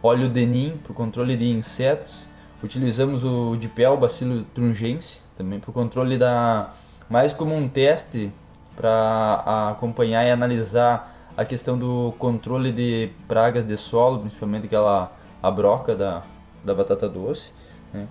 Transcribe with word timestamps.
óleo 0.02 0.28
denim 0.28 0.76
para 0.82 0.93
o 0.93 0.94
controle 0.94 1.37
de 1.37 1.50
insetos. 1.50 2.26
Utilizamos 2.62 3.25
o 3.25 3.56
dipel 3.56 3.96
Bacillus 3.96 4.44
trungense 4.55 5.20
também 5.37 5.61
para 5.61 5.70
o 5.70 5.72
controle 5.72 6.16
da 6.16 6.72
mais 7.08 7.32
como 7.32 7.55
um 7.55 7.69
teste 7.69 8.32
para 8.75 9.70
acompanhar 9.70 10.25
e 10.25 10.31
analisar 10.31 11.14
a 11.37 11.44
questão 11.44 11.76
do 11.76 12.14
controle 12.19 12.72
de 12.72 13.11
pragas 13.28 13.64
de 13.64 13.76
solo, 13.76 14.20
principalmente 14.20 14.66
aquela 14.66 15.12
a 15.43 15.50
broca 15.50 15.94
da, 15.94 16.22
da 16.64 16.75
batata 16.75 17.08
doce. 17.08 17.52
Né? 17.93 18.06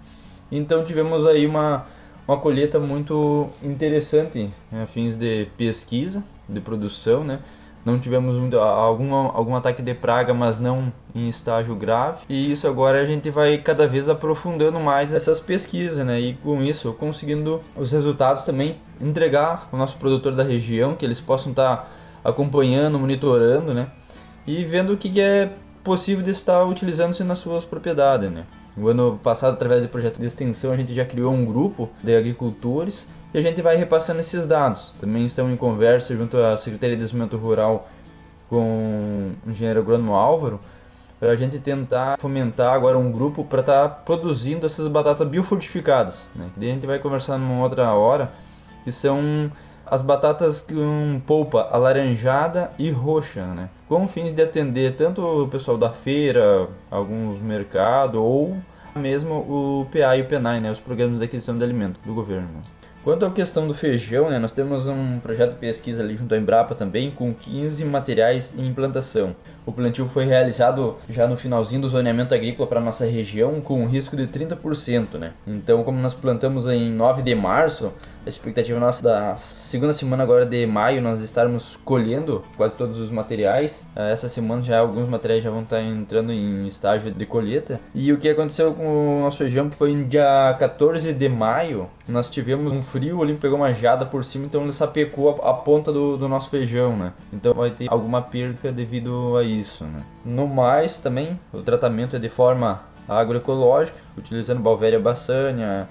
Então 0.51 0.83
tivemos 0.83 1.25
aí 1.25 1.47
uma, 1.47 1.85
uma 2.27 2.37
colheita 2.37 2.79
muito 2.79 3.49
interessante 3.61 4.49
né, 4.71 4.83
a 4.83 4.87
fins 4.87 5.15
de 5.15 5.47
pesquisa 5.57 6.23
de 6.47 6.59
produção, 6.59 7.23
né? 7.23 7.39
Não 7.85 7.99
tivemos 7.99 8.35
muito, 8.35 8.57
algum, 8.57 9.13
algum 9.13 9.55
ataque 9.55 9.81
de 9.81 9.93
praga, 9.93 10.33
mas 10.33 10.57
não 10.57 10.91
em 11.13 11.27
estágio 11.27 11.75
grave. 11.75 12.19
E 12.29 12.49
isso 12.49 12.65
agora 12.65 13.01
a 13.01 13.05
gente 13.05 13.29
vai 13.29 13.57
cada 13.57 13.85
vez 13.85 14.07
aprofundando 14.07 14.79
mais 14.79 15.13
essas 15.13 15.41
pesquisas, 15.41 16.05
né? 16.05 16.17
E 16.17 16.33
com 16.35 16.63
isso, 16.63 16.93
conseguindo 16.93 17.61
os 17.75 17.91
resultados 17.91 18.43
também 18.43 18.77
entregar 19.01 19.67
ao 19.69 19.77
nosso 19.77 19.97
produtor 19.97 20.33
da 20.33 20.43
região, 20.43 20.95
que 20.95 21.03
eles 21.03 21.19
possam 21.19 21.51
estar 21.51 21.75
tá 21.75 21.87
acompanhando, 22.23 22.97
monitorando, 22.97 23.73
né? 23.73 23.87
E 24.47 24.63
vendo 24.63 24.93
o 24.93 24.97
que 24.97 25.19
é 25.19 25.51
possível 25.83 26.23
de 26.23 26.31
estar 26.31 26.63
utilizando-se 26.63 27.23
nas 27.25 27.39
suas 27.39 27.65
propriedades, 27.65 28.31
né? 28.31 28.45
O 28.75 28.87
ano 28.87 29.19
passado, 29.21 29.53
através 29.53 29.83
do 29.83 29.89
projeto 29.89 30.19
de 30.19 30.25
extensão, 30.25 30.71
a 30.71 30.77
gente 30.77 30.93
já 30.93 31.05
criou 31.05 31.31
um 31.31 31.45
grupo 31.45 31.89
de 32.03 32.15
agricultores 32.15 33.07
e 33.33 33.37
a 33.37 33.41
gente 33.41 33.61
vai 33.61 33.75
repassando 33.75 34.19
esses 34.19 34.45
dados. 34.45 34.93
Também 34.99 35.25
estamos 35.25 35.53
em 35.53 35.57
conversa 35.57 36.15
junto 36.15 36.37
à 36.37 36.57
Secretaria 36.57 36.95
de 36.95 37.01
Desenvolvimento 37.01 37.37
Rural 37.37 37.87
com 38.49 39.31
o 39.45 39.49
engenheiro 39.49 39.79
agrônomo 39.79 40.13
Álvaro 40.13 40.59
para 41.19 41.31
a 41.31 41.35
gente 41.35 41.57
tentar 41.57 42.17
fomentar 42.19 42.73
agora 42.73 42.97
um 42.97 43.11
grupo 43.11 43.45
para 43.45 43.61
estar 43.61 43.87
tá 43.87 43.89
produzindo 43.89 44.65
essas 44.65 44.87
batatas 44.87 45.27
biofortificadas. 45.27 46.29
Né? 46.35 46.49
Que 46.53 46.59
daí 46.59 46.71
a 46.71 46.73
gente 46.73 46.85
vai 46.85 46.99
conversar 46.99 47.37
numa 47.37 47.63
outra 47.63 47.93
hora, 47.93 48.31
que 48.83 48.91
são 48.91 49.49
as 49.85 50.01
batatas 50.01 50.63
com 50.63 51.21
polpa 51.27 51.67
alaranjada 51.71 52.71
e 52.79 52.89
roxa, 52.89 53.45
né? 53.45 53.69
com 53.87 54.07
fins 54.07 54.31
de 54.31 54.41
atender 54.41 54.95
tanto 54.95 55.21
o 55.21 55.47
pessoal 55.47 55.77
da 55.77 55.89
feira, 55.89 56.67
alguns 56.89 57.41
mercados 57.41 58.19
ou 58.19 58.57
mesmo 58.95 59.35
o 59.35 59.87
PA 59.91 60.15
e 60.17 60.21
o 60.21 60.25
PENAI, 60.25 60.59
né? 60.59 60.71
os 60.71 60.79
programas 60.79 61.19
de 61.19 61.25
aquisição 61.25 61.57
de 61.57 61.63
alimento 61.63 61.99
do 62.05 62.13
governo. 62.13 62.47
Quanto 63.03 63.25
à 63.25 63.31
questão 63.31 63.67
do 63.67 63.73
feijão, 63.73 64.29
né, 64.29 64.39
nós 64.39 64.53
temos 64.53 64.87
um 64.87 65.19
projeto 65.19 65.55
de 65.55 65.59
pesquisa 65.59 66.01
ali 66.01 66.15
junto 66.15 66.33
à 66.33 66.37
Embrapa 66.37 66.73
também, 66.73 67.11
com 67.11 67.33
15 67.33 67.83
materiais 67.83 68.53
em 68.57 68.65
implantação. 68.65 69.35
O 69.65 69.73
plantio 69.73 70.07
foi 70.07 70.23
realizado 70.23 70.95
já 71.09 71.27
no 71.27 71.35
finalzinho 71.35 71.81
do 71.81 71.89
zoneamento 71.89 72.33
agrícola 72.33 72.65
para 72.65 72.79
nossa 72.79 73.05
região, 73.05 73.59
com 73.59 73.81
um 73.81 73.87
risco 73.87 74.15
de 74.15 74.25
30%. 74.25 75.17
Né? 75.19 75.33
Então, 75.45 75.83
como 75.83 75.99
nós 75.99 76.13
plantamos 76.13 76.65
em 76.65 76.93
9 76.93 77.21
de 77.23 77.35
março, 77.35 77.91
a 78.25 78.29
expectativa 78.29 78.79
nossa 78.79 79.03
da 79.03 79.35
segunda 79.35 79.93
semana 79.93 80.23
agora 80.23 80.45
de 80.45 80.65
maio 80.65 81.01
nós 81.01 81.21
estarmos 81.21 81.77
colhendo 81.83 82.43
quase 82.55 82.75
todos 82.75 82.99
os 82.99 83.11
materiais. 83.11 83.81
Ah, 83.95 84.09
essa 84.09 84.29
semana 84.29 84.63
já 84.63 84.79
alguns 84.79 85.07
materiais 85.07 85.43
já 85.43 85.49
vão 85.49 85.61
estar 85.61 85.81
entrando 85.81 86.31
em 86.31 86.65
estágio 86.65 87.11
de 87.11 87.25
colheita. 87.25 87.79
E 87.93 88.11
o 88.13 88.17
que 88.17 88.29
aconteceu 88.29 88.73
com 88.73 89.19
o 89.19 89.21
nosso 89.21 89.37
feijão 89.37 89.69
que 89.69 89.75
foi 89.75 89.93
no 89.93 90.05
dia 90.05 90.55
14 90.59 91.13
de 91.13 91.29
maio, 91.29 91.87
nós 92.07 92.29
tivemos 92.29 92.71
um 92.71 92.81
frio 92.81 93.21
ali, 93.21 93.33
pegou 93.35 93.57
uma 93.57 93.73
jada 93.73 94.05
por 94.05 94.23
cima, 94.23 94.45
então 94.45 94.63
ele 94.63 94.73
sapecou 94.73 95.41
a, 95.41 95.51
a 95.51 95.53
ponta 95.53 95.91
do, 95.91 96.17
do, 96.17 96.27
nosso 96.27 96.49
feijão, 96.49 96.95
né? 96.95 97.13
Então 97.31 97.53
vai 97.53 97.71
ter 97.71 97.87
alguma 97.89 98.21
perca 98.21 98.71
devido 98.71 99.35
a 99.37 99.43
isso, 99.43 99.83
né? 99.83 100.03
No 100.23 100.47
mais 100.47 100.99
também, 100.99 101.39
o 101.51 101.61
tratamento 101.61 102.15
é 102.15 102.19
de 102.19 102.29
forma 102.29 102.81
agroecológica, 103.07 103.97
utilizando 104.17 104.59
Balvéria 104.61 104.99
bassânia, 104.99 105.87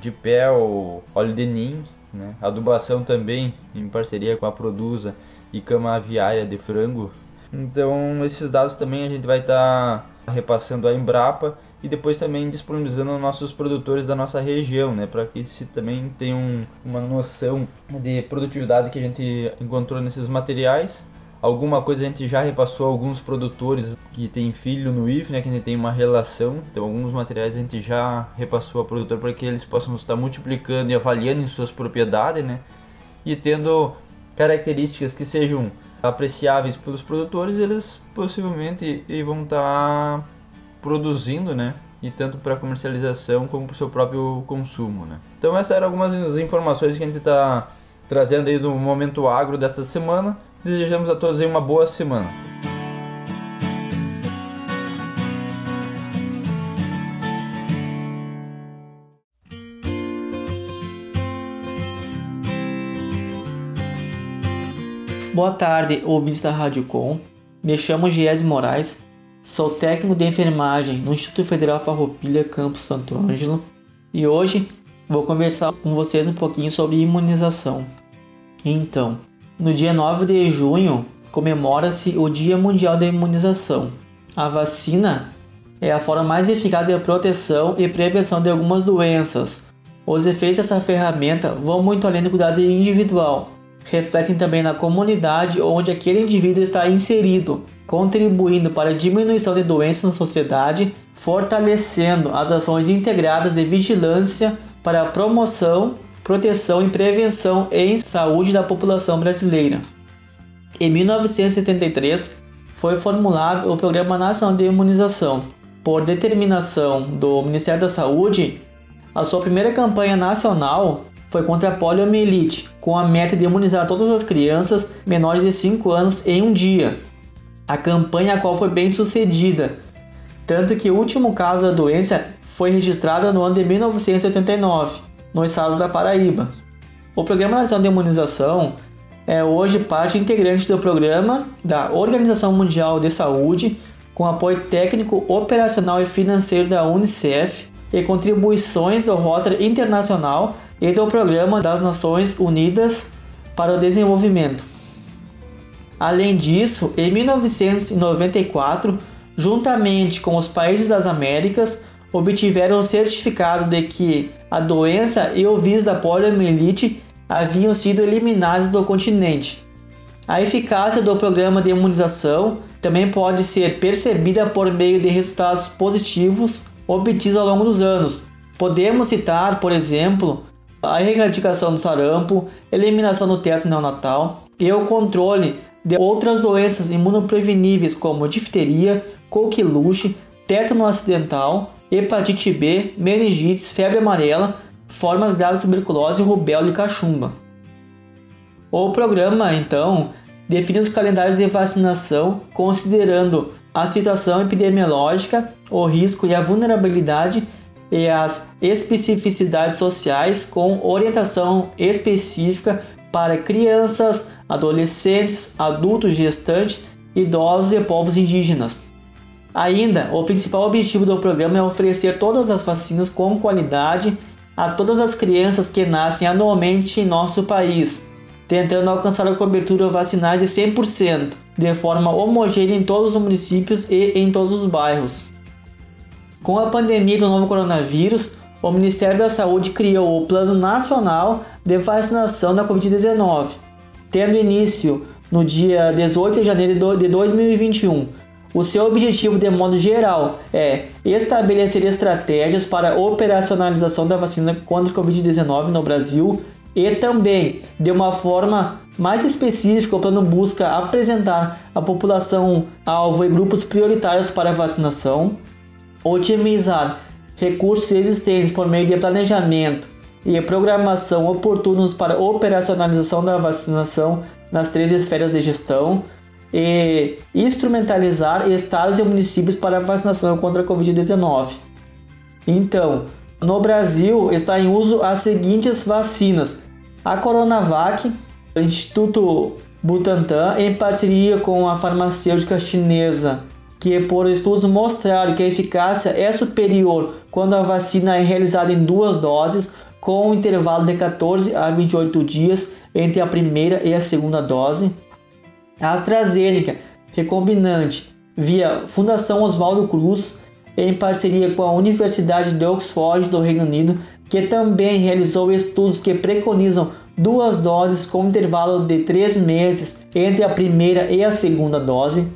dipel, 0.00 1.02
óleo 1.14 1.34
de 1.34 1.46
nim, 1.46 1.82
né? 2.12 2.34
adubação 2.40 3.02
também 3.02 3.52
em 3.74 3.88
parceria 3.88 4.36
com 4.36 4.46
a 4.46 4.52
Produza 4.52 5.14
e 5.52 5.60
cama 5.60 5.94
aviária 5.94 6.44
de 6.44 6.58
frango. 6.58 7.10
Então 7.52 8.24
esses 8.24 8.50
dados 8.50 8.74
também 8.74 9.04
a 9.04 9.08
gente 9.08 9.26
vai 9.26 9.38
estar 9.38 10.06
tá 10.24 10.32
repassando 10.32 10.88
a 10.88 10.94
Embrapa 10.94 11.56
e 11.82 11.88
depois 11.88 12.18
também 12.18 12.50
disponibilizando 12.50 13.16
nossos 13.18 13.52
produtores 13.52 14.04
da 14.04 14.14
nossa 14.14 14.40
região, 14.40 14.94
né, 14.94 15.06
para 15.06 15.26
que 15.26 15.44
se 15.44 15.66
também 15.66 16.10
tenham 16.18 16.62
uma 16.84 17.00
noção 17.00 17.68
de 17.88 18.22
produtividade 18.22 18.90
que 18.90 18.98
a 18.98 19.02
gente 19.02 19.52
encontrou 19.60 20.00
nesses 20.00 20.28
materiais 20.28 21.04
Alguma 21.46 21.80
coisa 21.80 22.02
a 22.02 22.06
gente 22.06 22.26
já 22.26 22.42
repassou 22.42 22.88
alguns 22.88 23.20
produtores 23.20 23.96
que 24.12 24.26
tem 24.26 24.50
filho 24.50 24.90
no 24.90 25.08
IF, 25.08 25.30
né, 25.30 25.40
que 25.40 25.48
a 25.48 25.52
gente 25.52 25.62
tem 25.62 25.76
uma 25.76 25.92
relação. 25.92 26.58
Então 26.72 26.82
alguns 26.82 27.12
materiais 27.12 27.54
a 27.54 27.60
gente 27.60 27.80
já 27.80 28.26
repassou 28.36 28.80
a 28.80 28.84
produtor 28.84 29.18
para 29.18 29.32
que 29.32 29.46
eles 29.46 29.64
possam 29.64 29.94
estar 29.94 30.16
multiplicando 30.16 30.90
e 30.90 30.94
avaliando 30.96 31.40
em 31.40 31.46
suas 31.46 31.70
propriedades, 31.70 32.44
né? 32.44 32.58
E 33.24 33.36
tendo 33.36 33.92
características 34.34 35.14
que 35.14 35.24
sejam 35.24 35.70
apreciáveis 36.02 36.74
pelos 36.74 37.00
produtores, 37.00 37.60
eles 37.60 38.00
possivelmente 38.12 39.04
vão 39.24 39.44
estar 39.44 40.28
produzindo, 40.82 41.54
né? 41.54 41.74
E 42.02 42.10
tanto 42.10 42.38
para 42.38 42.56
comercialização 42.56 43.46
como 43.46 43.66
para 43.66 43.74
o 43.74 43.76
seu 43.76 43.88
próprio 43.88 44.42
consumo, 44.48 45.06
né? 45.06 45.20
Então 45.38 45.56
essas 45.56 45.76
eram 45.76 45.86
algumas 45.86 46.12
informações 46.38 46.98
que 46.98 47.04
a 47.04 47.06
gente 47.06 47.18
está 47.18 47.68
trazendo 48.08 48.48
aí 48.48 48.58
no 48.58 48.74
momento 48.74 49.28
agro 49.28 49.56
desta 49.56 49.84
semana. 49.84 50.36
Desejamos 50.64 51.08
a 51.08 51.16
todos 51.16 51.40
uma 51.40 51.60
boa 51.60 51.86
semana. 51.86 52.46
Boa 65.36 65.52
tarde, 65.52 66.00
ouvintes 66.02 66.40
da 66.40 66.50
Rádio 66.50 66.84
Com. 66.84 67.20
Me 67.62 67.76
chamo 67.76 68.08
Giese 68.08 68.42
Moraes, 68.42 69.06
sou 69.42 69.68
técnico 69.68 70.16
de 70.16 70.24
enfermagem 70.24 70.96
no 70.96 71.12
Instituto 71.12 71.44
Federal 71.44 71.78
Farroupilha, 71.78 72.42
Campus 72.42 72.80
Santo 72.80 73.18
Ângelo, 73.18 73.62
e 74.14 74.26
hoje 74.26 74.66
vou 75.06 75.24
conversar 75.24 75.74
com 75.74 75.94
vocês 75.94 76.26
um 76.26 76.32
pouquinho 76.32 76.70
sobre 76.70 76.96
imunização. 76.96 77.84
Então, 78.64 79.18
no 79.58 79.72
dia 79.72 79.92
9 79.92 80.26
de 80.26 80.50
junho 80.50 81.06
comemora-se 81.32 82.16
o 82.18 82.28
Dia 82.28 82.56
Mundial 82.56 82.96
da 82.96 83.06
Imunização. 83.06 83.90
A 84.36 84.48
vacina 84.48 85.30
é 85.80 85.90
a 85.90 85.98
forma 85.98 86.24
mais 86.24 86.48
eficaz 86.48 86.86
de 86.86 86.98
proteção 86.98 87.74
e 87.78 87.88
prevenção 87.88 88.40
de 88.40 88.50
algumas 88.50 88.82
doenças. 88.82 89.66
Os 90.06 90.26
efeitos 90.26 90.58
dessa 90.58 90.80
ferramenta 90.80 91.52
vão 91.52 91.82
muito 91.82 92.06
além 92.06 92.22
do 92.22 92.30
cuidado 92.30 92.60
individual, 92.60 93.50
refletem 93.90 94.34
também 94.34 94.62
na 94.62 94.74
comunidade 94.74 95.60
onde 95.60 95.90
aquele 95.90 96.22
indivíduo 96.22 96.62
está 96.62 96.88
inserido, 96.88 97.62
contribuindo 97.86 98.70
para 98.70 98.90
a 98.90 98.94
diminuição 98.94 99.54
de 99.54 99.62
doenças 99.62 100.04
na 100.04 100.12
sociedade, 100.12 100.94
fortalecendo 101.14 102.30
as 102.30 102.52
ações 102.52 102.88
integradas 102.88 103.52
de 103.52 103.64
vigilância 103.64 104.56
para 104.82 105.02
a 105.02 105.06
promoção, 105.06 105.94
proteção 106.26 106.84
e 106.84 106.90
prevenção 106.90 107.68
em 107.70 107.96
saúde 107.96 108.52
da 108.52 108.60
população 108.60 109.20
brasileira. 109.20 109.80
Em 110.80 110.90
1973, 110.90 112.42
foi 112.74 112.96
formulado 112.96 113.72
o 113.72 113.76
Programa 113.76 114.18
Nacional 114.18 114.56
de 114.56 114.64
Imunização. 114.64 115.44
Por 115.84 116.04
determinação 116.04 117.02
do 117.02 117.42
Ministério 117.42 117.80
da 117.80 117.88
Saúde, 117.88 118.60
a 119.14 119.22
sua 119.22 119.40
primeira 119.40 119.70
campanha 119.70 120.16
nacional 120.16 121.04
foi 121.30 121.44
contra 121.44 121.68
a 121.68 121.76
poliomielite, 121.76 122.70
com 122.80 122.98
a 122.98 123.06
meta 123.06 123.36
de 123.36 123.44
imunizar 123.44 123.86
todas 123.86 124.10
as 124.10 124.24
crianças 124.24 124.96
menores 125.06 125.42
de 125.42 125.52
5 125.52 125.92
anos 125.92 126.26
em 126.26 126.42
um 126.42 126.52
dia. 126.52 126.98
A 127.68 127.76
campanha 127.76 128.34
a 128.34 128.40
qual 128.40 128.56
foi 128.56 128.68
bem 128.68 128.90
sucedida, 128.90 129.78
tanto 130.44 130.74
que 130.74 130.90
o 130.90 130.96
último 130.96 131.34
caso 131.34 131.68
da 131.68 131.72
doença 131.72 132.26
foi 132.40 132.72
registrado 132.72 133.32
no 133.32 133.42
ano 133.44 133.54
de 133.54 133.64
1989, 133.64 135.15
no 135.32 135.44
estado 135.44 135.76
da 135.76 135.88
Paraíba. 135.88 136.48
O 137.14 137.24
Programa 137.24 137.58
Nacional 137.58 137.82
de 137.82 137.88
Imunização 137.88 138.74
é 139.26 139.42
hoje 139.42 139.80
parte 139.80 140.18
integrante 140.18 140.68
do 140.68 140.78
programa 140.78 141.48
da 141.64 141.90
Organização 141.90 142.52
Mundial 142.52 143.00
de 143.00 143.10
Saúde, 143.10 143.76
com 144.14 144.24
apoio 144.26 144.64
técnico, 144.66 145.24
operacional 145.28 146.00
e 146.00 146.06
financeiro 146.06 146.68
da 146.68 146.86
Unicef 146.86 147.68
e 147.92 148.02
contribuições 148.02 149.02
do 149.02 149.14
Rotary 149.14 149.66
Internacional 149.66 150.56
e 150.80 150.92
do 150.92 151.06
Programa 151.06 151.60
das 151.60 151.80
Nações 151.80 152.38
Unidas 152.38 153.12
para 153.54 153.74
o 153.74 153.78
Desenvolvimento. 153.78 154.64
Além 155.98 156.36
disso, 156.36 156.92
em 156.96 157.10
1994, 157.10 158.98
juntamente 159.36 160.20
com 160.20 160.36
os 160.36 160.46
países 160.46 160.88
das 160.88 161.06
Américas, 161.06 161.86
obtiveram 162.16 162.82
certificado 162.82 163.68
de 163.68 163.82
que 163.82 164.30
a 164.50 164.60
doença 164.60 165.32
e 165.34 165.46
o 165.46 165.56
vírus 165.56 165.84
da 165.84 165.94
poliomielite 165.94 167.02
haviam 167.28 167.74
sido 167.74 168.02
eliminados 168.02 168.68
do 168.68 168.84
continente. 168.84 169.66
A 170.26 170.40
eficácia 170.40 171.02
do 171.02 171.14
programa 171.16 171.62
de 171.62 171.70
imunização 171.70 172.58
também 172.80 173.10
pode 173.10 173.44
ser 173.44 173.78
percebida 173.78 174.46
por 174.46 174.72
meio 174.72 175.00
de 175.00 175.08
resultados 175.08 175.68
positivos 175.68 176.64
obtidos 176.86 177.36
ao 177.36 177.46
longo 177.46 177.64
dos 177.64 177.80
anos. 177.80 178.24
Podemos 178.58 179.08
citar, 179.08 179.60
por 179.60 179.70
exemplo, 179.70 180.44
a 180.82 181.02
erradicação 181.02 181.72
do 181.72 181.78
sarampo, 181.78 182.46
eliminação 182.72 183.28
do 183.28 183.38
teto 183.38 183.68
neonatal 183.68 184.44
e 184.58 184.72
o 184.72 184.84
controle 184.84 185.58
de 185.84 185.96
outras 185.96 186.40
doenças 186.40 186.90
imunopreveníveis 186.90 187.94
como 187.94 188.26
difteria, 188.28 189.04
coqueluche, 189.30 190.16
tétano 190.46 190.86
acidental, 190.86 191.74
hepatite 191.90 192.52
B, 192.52 192.94
meningites, 192.96 193.70
febre 193.70 193.98
amarela, 193.98 194.60
formas 194.88 195.36
graves 195.36 195.60
de 195.60 195.66
tuberculose, 195.66 196.22
rubéola 196.22 196.68
e 196.68 196.72
cachumba. 196.72 197.32
O 198.70 198.90
programa, 198.90 199.54
então, 199.54 200.10
define 200.48 200.80
os 200.80 200.88
calendários 200.88 201.38
de 201.38 201.46
vacinação 201.46 202.40
considerando 202.52 203.52
a 203.72 203.88
situação 203.88 204.42
epidemiológica, 204.42 205.52
o 205.70 205.86
risco 205.86 206.26
e 206.26 206.34
a 206.34 206.40
vulnerabilidade 206.40 207.42
e 207.90 208.08
as 208.08 208.48
especificidades 208.60 209.76
sociais 209.76 210.44
com 210.44 210.80
orientação 210.84 211.70
específica 211.78 212.82
para 213.12 213.38
crianças, 213.38 214.28
adolescentes, 214.48 215.58
adultos 215.58 216.14
gestantes, 216.14 216.84
idosos 217.14 217.72
e 217.72 217.80
povos 217.80 218.16
indígenas. 218.16 218.92
Ainda, 219.56 220.10
o 220.12 220.22
principal 220.22 220.64
objetivo 220.64 221.06
do 221.06 221.16
programa 221.16 221.56
é 221.56 221.62
oferecer 221.62 222.18
todas 222.18 222.50
as 222.50 222.60
vacinas 222.60 223.08
com 223.08 223.40
qualidade 223.40 224.14
a 224.54 224.68
todas 224.68 225.00
as 225.00 225.14
crianças 225.14 225.70
que 225.70 225.86
nascem 225.86 226.28
anualmente 226.28 227.00
em 227.00 227.06
nosso 227.06 227.44
país, 227.44 228.06
tentando 228.46 228.90
alcançar 228.90 229.26
a 229.26 229.34
cobertura 229.34 229.88
vacinal 229.88 230.36
de 230.36 230.44
100%, 230.44 231.32
de 231.56 231.72
forma 231.72 232.14
homogênea 232.14 232.76
em 232.76 232.82
todos 232.82 233.16
os 233.16 233.22
municípios 233.22 233.88
e 233.88 234.12
em 234.14 234.30
todos 234.30 234.52
os 234.52 234.66
bairros. 234.66 235.30
Com 236.42 236.58
a 236.58 236.66
pandemia 236.66 237.16
do 237.16 237.26
novo 237.26 237.46
coronavírus, 237.46 238.34
o 238.60 238.70
Ministério 238.70 239.16
da 239.16 239.30
Saúde 239.30 239.70
criou 239.70 240.22
o 240.22 240.26
Plano 240.26 240.52
Nacional 240.52 241.46
de 241.64 241.78
Vacinação 241.78 242.54
da 242.54 242.68
Covid-19, 242.68 243.52
tendo 244.10 244.36
início 244.36 245.06
no 245.32 245.42
dia 245.42 245.92
18 245.92 246.40
de 246.40 246.46
janeiro 246.46 246.96
de 246.98 247.08
2021. 247.08 248.25
O 248.56 248.64
seu 248.64 248.86
objetivo, 248.86 249.38
de 249.38 249.50
modo 249.50 249.76
geral, 249.76 250.40
é 250.50 250.86
estabelecer 251.04 251.84
estratégias 251.84 252.64
para 252.64 252.96
operacionalização 252.96 254.08
da 254.08 254.16
vacina 254.16 254.56
contra 254.64 254.90
a 254.90 254.96
Covid-19 254.96 255.66
no 255.66 255.82
Brasil 255.82 256.40
e 256.74 256.90
também, 256.92 257.60
de 257.78 257.90
uma 257.90 258.12
forma 258.12 258.80
mais 258.96 259.22
específica, 259.22 259.94
o 259.94 260.00
plano 260.00 260.22
busca 260.22 260.68
apresentar 260.68 261.68
a 261.74 261.82
população 261.82 262.64
alvo 262.86 263.26
e 263.26 263.28
grupos 263.28 263.62
prioritários 263.62 264.30
para 264.30 264.48
a 264.48 264.54
vacinação, 264.54 265.36
otimizar 266.02 266.98
recursos 267.36 267.92
existentes 267.92 268.52
por 268.52 268.66
meio 268.66 268.86
de 268.86 268.96
planejamento 268.96 269.86
e 270.24 270.40
programação 270.40 271.26
oportunos 271.26 271.92
para 271.92 272.18
operacionalização 272.18 273.22
da 273.22 273.36
vacinação 273.36 274.22
nas 274.50 274.68
três 274.68 274.90
esferas 274.92 275.30
de 275.30 275.40
gestão 275.40 276.04
e 276.58 277.18
instrumentalizar 277.34 278.50
estados 278.50 278.98
e 278.98 279.02
municípios 279.02 279.54
para 279.54 279.76
a 279.76 279.80
vacinação 279.80 280.38
contra 280.38 280.62
a 280.62 280.64
Covid-19. 280.64 281.58
Então, 282.46 283.04
no 283.42 283.60
Brasil 283.60 284.32
está 284.32 284.58
em 284.58 284.66
uso 284.66 285.02
as 285.02 285.18
seguintes 285.18 285.86
vacinas: 285.86 286.62
a 287.04 287.18
Coronavac, 287.18 288.10
Instituto 288.56 289.52
Butantan, 289.82 290.54
em 290.56 290.72
parceria 290.72 291.36
com 291.36 291.68
a 291.68 291.76
farmacêutica 291.76 292.58
chinesa 292.58 293.40
que 293.78 294.00
por 294.00 294.26
estudos 294.26 294.64
mostraram 294.64 295.34
que 295.34 295.42
a 295.42 295.46
eficácia 295.46 296.08
é 296.08 296.32
superior 296.32 297.16
quando 297.30 297.54
a 297.54 297.62
vacina 297.62 298.16
é 298.16 298.22
realizada 298.22 298.72
em 298.72 298.82
duas 298.82 299.16
doses, 299.16 299.74
com 300.00 300.30
um 300.30 300.34
intervalo 300.34 300.86
de 300.86 300.94
14 300.94 301.54
a 301.54 301.70
28 301.70 302.24
dias 302.24 302.72
entre 302.94 303.20
a 303.20 303.26
primeira 303.26 303.86
e 303.86 303.92
a 303.92 304.00
segunda 304.00 304.40
dose. 304.40 304.90
A 305.80 305.92
AstraZeneca 305.92 306.76
recombinante 307.12 308.16
via 308.34 308.84
Fundação 308.86 309.42
Oswaldo 309.42 309.86
Cruz 309.86 310.42
em 310.76 310.94
parceria 310.94 311.54
com 311.54 311.62
a 311.62 311.72
Universidade 311.72 312.52
de 312.52 312.64
Oxford 312.64 313.28
do 313.28 313.40
Reino 313.40 313.64
Unido, 313.64 313.98
que 314.28 314.42
também 314.42 314.98
realizou 314.98 315.52
estudos 315.52 316.00
que 316.00 316.14
preconizam 316.14 316.92
duas 317.16 317.56
doses 317.56 318.06
com 318.06 318.26
intervalo 318.26 318.86
de 318.86 319.00
três 319.00 319.36
meses 319.36 320.06
entre 320.14 320.44
a 320.44 320.48
primeira 320.48 321.10
e 321.10 321.22
a 321.22 321.30
segunda 321.30 321.78
dose. 321.78 322.26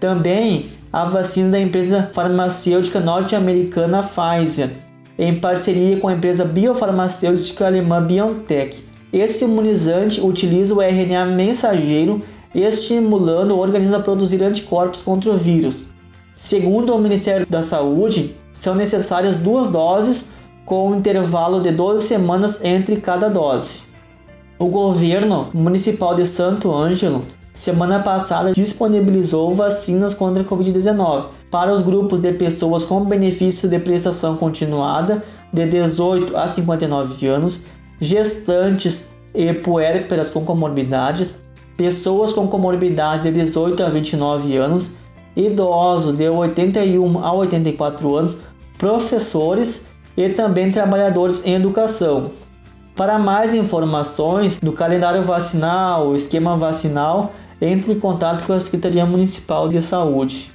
Também 0.00 0.66
a 0.92 1.04
vacina 1.04 1.50
da 1.50 1.60
empresa 1.60 2.10
farmacêutica 2.12 3.00
norte-americana 3.00 4.02
Pfizer, 4.02 4.70
em 5.18 5.38
parceria 5.38 5.98
com 5.98 6.08
a 6.08 6.12
empresa 6.12 6.44
biofarmacêutica 6.44 7.66
alemã 7.66 8.00
BioNTech. 8.04 8.84
Esse 9.12 9.44
imunizante 9.44 10.20
utiliza 10.20 10.74
o 10.74 10.82
RNA 10.82 11.26
mensageiro, 11.26 12.20
estimulando 12.62 13.52
o 13.52 13.58
organismo 13.58 13.96
a 13.96 14.00
produzir 14.00 14.42
anticorpos 14.42 15.02
contra 15.02 15.30
o 15.30 15.36
vírus. 15.36 15.86
Segundo 16.34 16.94
o 16.94 16.98
Ministério 16.98 17.46
da 17.48 17.62
Saúde, 17.62 18.34
são 18.52 18.74
necessárias 18.74 19.36
duas 19.36 19.68
doses 19.68 20.30
com 20.64 20.90
um 20.90 20.96
intervalo 20.96 21.60
de 21.60 21.70
12 21.70 22.04
semanas 22.04 22.62
entre 22.64 22.96
cada 22.96 23.28
dose. 23.28 23.82
O 24.58 24.66
governo 24.66 25.48
municipal 25.52 26.14
de 26.14 26.24
Santo 26.26 26.74
Ângelo 26.74 27.22
semana 27.56 28.00
passada 28.00 28.52
disponibilizou 28.52 29.54
vacinas 29.54 30.12
contra 30.12 30.42
a 30.42 30.46
Covid-19 30.46 31.26
para 31.50 31.72
os 31.72 31.80
grupos 31.80 32.20
de 32.20 32.32
pessoas 32.32 32.84
com 32.84 33.02
benefício 33.04 33.68
de 33.68 33.78
prestação 33.78 34.36
continuada 34.36 35.22
de 35.50 35.66
18 35.66 36.36
a 36.36 36.46
59 36.46 37.26
anos, 37.26 37.60
gestantes 37.98 39.08
e 39.34 39.52
puérperas 39.54 40.30
com 40.30 40.44
comorbidades, 40.44 41.34
pessoas 41.76 42.32
com 42.32 42.48
comorbidade 42.48 43.24
de 43.24 43.32
18 43.32 43.82
a 43.82 43.88
29 43.88 44.56
anos, 44.56 44.96
idosos 45.36 46.16
de 46.16 46.28
81 46.28 47.18
a 47.24 47.32
84 47.32 48.16
anos, 48.16 48.38
professores 48.78 49.88
e 50.16 50.28
também 50.30 50.72
trabalhadores 50.72 51.44
em 51.44 51.54
educação. 51.54 52.30
Para 52.94 53.18
mais 53.18 53.54
informações 53.54 54.58
do 54.58 54.72
calendário 54.72 55.22
vacinal, 55.22 56.14
esquema 56.14 56.56
vacinal, 56.56 57.32
entre 57.60 57.92
em 57.92 58.00
contato 58.00 58.46
com 58.46 58.54
a 58.54 58.60
Secretaria 58.60 59.04
Municipal 59.04 59.68
de 59.68 59.82
Saúde. 59.82 60.50